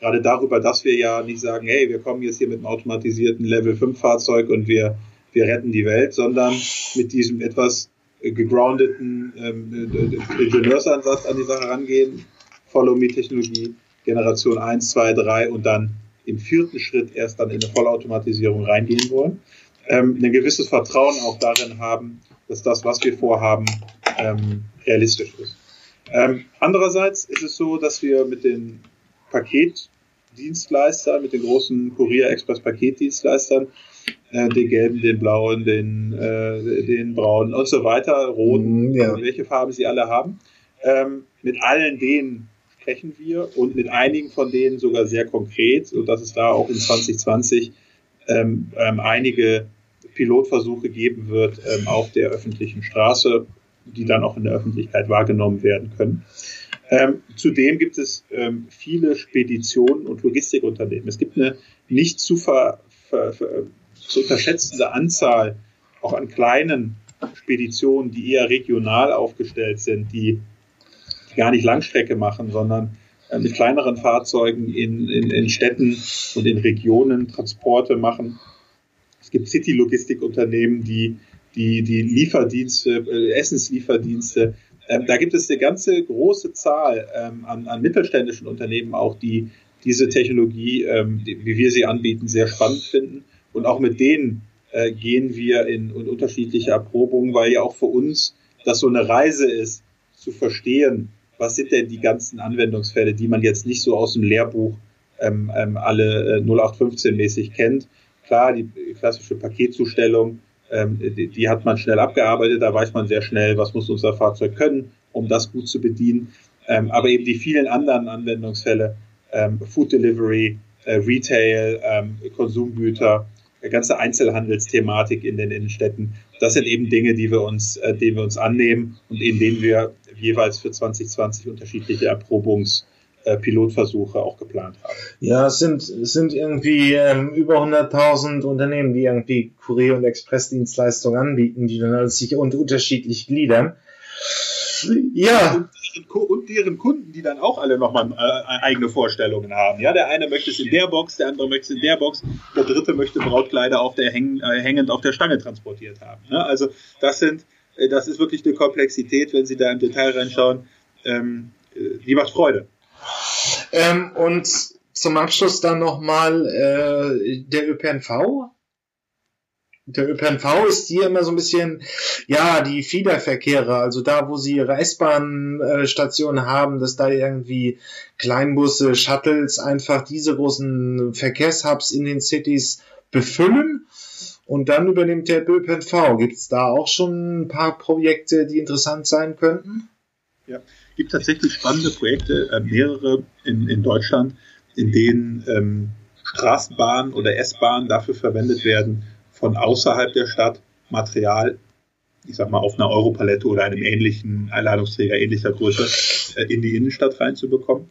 [0.00, 3.44] gerade darüber, dass wir ja nicht sagen, hey, wir kommen jetzt hier mit einem automatisierten
[3.44, 4.96] Level 5 Fahrzeug und wir,
[5.32, 6.54] wir retten die Welt, sondern
[6.94, 12.24] mit diesem etwas gegroundeten ähm, Ingenieursansatz an die Sache rangehen,
[12.66, 13.74] Follow-Me-Technologie,
[14.04, 19.10] Generation 1, 2, 3 und dann im vierten Schritt erst dann in eine Vollautomatisierung reingehen
[19.10, 19.40] wollen,
[19.88, 23.66] ähm, ein gewisses Vertrauen auch darin haben, dass das, was wir vorhaben,
[24.18, 25.56] ähm, realistisch ist.
[26.12, 28.80] Ähm, andererseits ist es so, dass wir mit den
[29.30, 33.68] Paketdienstleistern, mit den großen Kurier-Express-Paketdienstleistern,
[34.32, 39.16] äh, den gelben, den blauen, den, äh, den braunen und so weiter, roten, mm, ja.
[39.20, 40.38] welche Farben sie alle haben,
[40.82, 42.48] ähm, mit allen denen
[42.84, 46.76] sprechen wir und mit einigen von denen sogar sehr konkret, sodass es da auch in
[46.76, 47.72] 2020
[48.28, 49.66] ähm, ähm, einige
[50.14, 53.46] Pilotversuche geben wird ähm, auf der öffentlichen Straße,
[53.86, 56.24] die dann auch in der Öffentlichkeit wahrgenommen werden können.
[56.90, 61.08] Ähm, zudem gibt es ähm, viele Speditionen und Logistikunternehmen.
[61.08, 61.56] Es gibt eine
[61.88, 63.62] nicht zu, ver, ver, ver,
[63.94, 65.56] zu unterschätzende Anzahl
[66.02, 66.96] auch an kleinen
[67.32, 70.53] Speditionen, die eher regional aufgestellt sind, die, die
[71.36, 72.96] gar nicht Langstrecke machen, sondern
[73.30, 75.96] äh, mit kleineren Fahrzeugen in, in, in Städten
[76.34, 78.38] und in Regionen Transporte machen.
[79.20, 81.16] Es gibt City-Logistikunternehmen, die,
[81.54, 84.54] die, die Lieferdienste, äh, Essenslieferdienste,
[84.88, 89.50] ähm, da gibt es eine ganze große Zahl ähm, an, an mittelständischen Unternehmen auch, die
[89.84, 93.24] diese Technologie, ähm, die, wie wir sie anbieten, sehr spannend finden.
[93.52, 97.86] Und auch mit denen äh, gehen wir in, in unterschiedliche Erprobungen, weil ja auch für
[97.86, 99.82] uns das so eine Reise ist,
[100.16, 104.22] zu verstehen, was sind denn die ganzen Anwendungsfälle, die man jetzt nicht so aus dem
[104.22, 104.76] Lehrbuch
[105.20, 107.88] ähm, ähm, alle äh, 0815-mäßig kennt.
[108.26, 108.68] Klar, die
[108.98, 113.74] klassische Paketzustellung, ähm, die, die, hat man schnell abgearbeitet, da weiß man sehr schnell, was
[113.74, 116.32] muss unser Fahrzeug können, um das gut zu bedienen.
[116.68, 118.96] Ähm, aber eben die vielen anderen Anwendungsfälle,
[119.32, 123.26] ähm, Food Delivery, äh, Retail, ähm, Konsumgüter,
[123.70, 128.24] ganze Einzelhandelsthematik in den Innenstädten, das sind eben Dinge, die wir uns, äh, denen wir
[128.24, 132.84] uns annehmen und in denen wir jeweils für 2020 unterschiedliche Erprobungs-
[133.24, 134.92] äh, Pilotversuche auch geplant haben.
[135.18, 141.18] Ja, es sind, es sind irgendwie ähm, über 100.000 Unternehmen, die irgendwie Kurier- und Expressdienstleistungen
[141.18, 143.76] anbieten, die dann sich unter unterschiedlich gliedern.
[145.14, 145.68] Ja.
[146.12, 149.80] Und deren Kunden, die dann auch alle nochmal äh, eigene Vorstellungen haben.
[149.80, 152.22] Ja, der eine möchte es in der Box, der andere möchte es in der Box,
[152.54, 156.20] der dritte möchte Brautkleider auf der häng, äh, hängend auf der Stange transportiert haben.
[156.28, 156.68] Ja, also
[157.00, 157.46] das sind,
[157.90, 160.68] das ist wirklich eine Komplexität, wenn Sie da im Detail reinschauen.
[161.04, 162.68] Ähm, äh, die macht Freude.
[163.72, 164.48] Ähm, und
[164.92, 168.50] zum Abschluss dann nochmal äh, der ÖPNV.
[169.86, 171.82] Der ÖPNV ist hier immer so ein bisschen,
[172.26, 177.78] ja, die Fiederverkehre, also da, wo sie ihre S-Bahn-Stationen haben, dass da irgendwie
[178.16, 183.86] Kleinbusse, Shuttles einfach diese großen Verkehrshubs in den Cities befüllen.
[184.46, 186.18] Und dann übernimmt der ÖPNV.
[186.18, 189.88] Gibt es da auch schon ein paar Projekte, die interessant sein könnten?
[190.46, 190.60] Ja,
[190.96, 194.34] gibt tatsächlich spannende Projekte, äh, mehrere in, in Deutschland,
[194.76, 195.88] in denen ähm,
[196.22, 201.58] Straßenbahnen oder S-Bahnen dafür verwendet werden, von außerhalb der Stadt Material,
[202.26, 206.76] ich sag mal, auf einer Europalette oder einem ähnlichen Einladungsträger ähnlicher Größe äh, in die
[206.76, 207.88] Innenstadt reinzubekommen.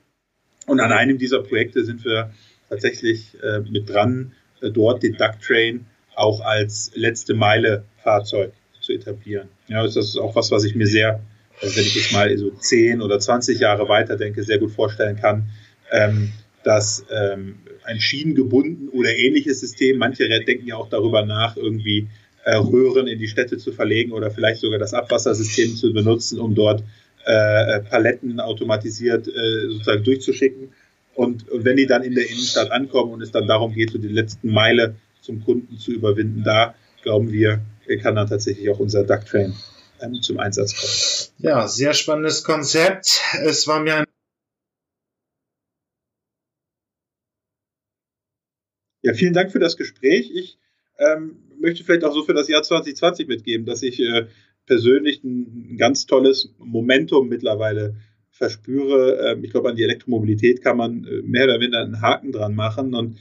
[0.68, 2.32] Und an einem dieser Projekte sind wir
[2.70, 5.86] tatsächlich äh, mit dran, äh, dort den Duck Train
[6.16, 9.50] auch als letzte Meile Fahrzeug zu etablieren.
[9.68, 11.22] Ja, das ist auch was, was ich mir sehr
[11.62, 15.16] also wenn ich jetzt mal so 10 oder 20 Jahre weiter denke, sehr gut vorstellen
[15.16, 15.50] kann,
[15.92, 16.32] ähm,
[16.64, 22.08] dass ähm, ein schienengebunden oder ähnliches System, manche denken ja auch darüber nach, irgendwie
[22.44, 26.56] äh, Röhren in die Städte zu verlegen oder vielleicht sogar das Abwassersystem zu benutzen, um
[26.56, 26.84] dort
[27.26, 30.70] äh, Paletten automatisiert äh, sozusagen durchzuschicken.
[31.16, 33.98] Und, und wenn die dann in der Innenstadt ankommen und es dann darum geht, so
[33.98, 37.62] die letzten Meile zum Kunden zu überwinden, da glauben wir,
[38.02, 39.54] kann dann tatsächlich auch unser Duck Train
[40.02, 41.34] ähm, zum Einsatz kommen.
[41.40, 43.22] Ja, sehr spannendes Konzept.
[43.44, 44.06] Es war mir ein
[49.06, 50.32] Ja, vielen Dank für das Gespräch.
[50.34, 50.58] Ich
[50.98, 54.28] ähm, möchte vielleicht auch so für das Jahr 2020 mitgeben, dass ich äh,
[54.66, 57.98] persönlich ein, ein, ganz tolles Momentum mittlerweile
[58.30, 59.18] verspüre.
[59.28, 62.56] Ähm, ich glaube, an die Elektromobilität kann man äh, mehr oder weniger einen Haken dran
[62.56, 62.96] machen.
[62.96, 63.18] Und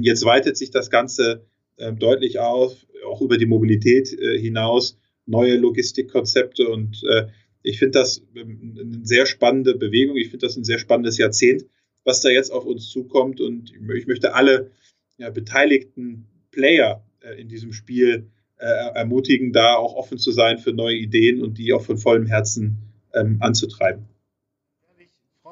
[0.00, 1.46] jetzt weitet sich das Ganze
[1.78, 7.26] ähm, deutlich auf, auch über die Mobilität äh, hinaus neue Logistikkonzepte und äh,
[7.62, 10.16] ich finde das ähm, eine sehr spannende Bewegung.
[10.16, 11.64] Ich finde das ein sehr spannendes Jahrzehnt,
[12.04, 14.70] was da jetzt auf uns zukommt und ich möchte alle
[15.18, 20.96] ja, beteiligten Player äh, in diesem Spiel ermutigen, da auch offen zu sein für neue
[20.96, 22.78] Ideen und die auch von vollem Herzen
[23.12, 24.08] ähm, anzutreiben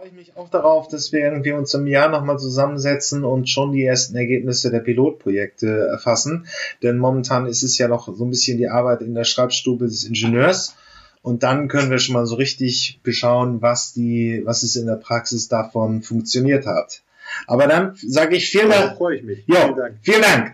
[0.05, 3.73] freue ich mich auch darauf, dass wir irgendwie uns im Jahr nochmal zusammensetzen und schon
[3.73, 6.47] die ersten Ergebnisse der Pilotprojekte erfassen.
[6.83, 10.05] Denn momentan ist es ja noch so ein bisschen die Arbeit in der Schreibstube des
[10.05, 10.77] Ingenieurs.
[11.23, 14.97] Und dann können wir schon mal so richtig beschauen, was die, was es in der
[14.97, 17.01] Praxis davon funktioniert hat.
[17.47, 18.99] Aber dann sage ich vielen Dank.
[18.99, 19.45] freue ich mich.
[19.47, 19.97] Ja, vielen Dank.
[20.03, 20.53] Vielen Dank.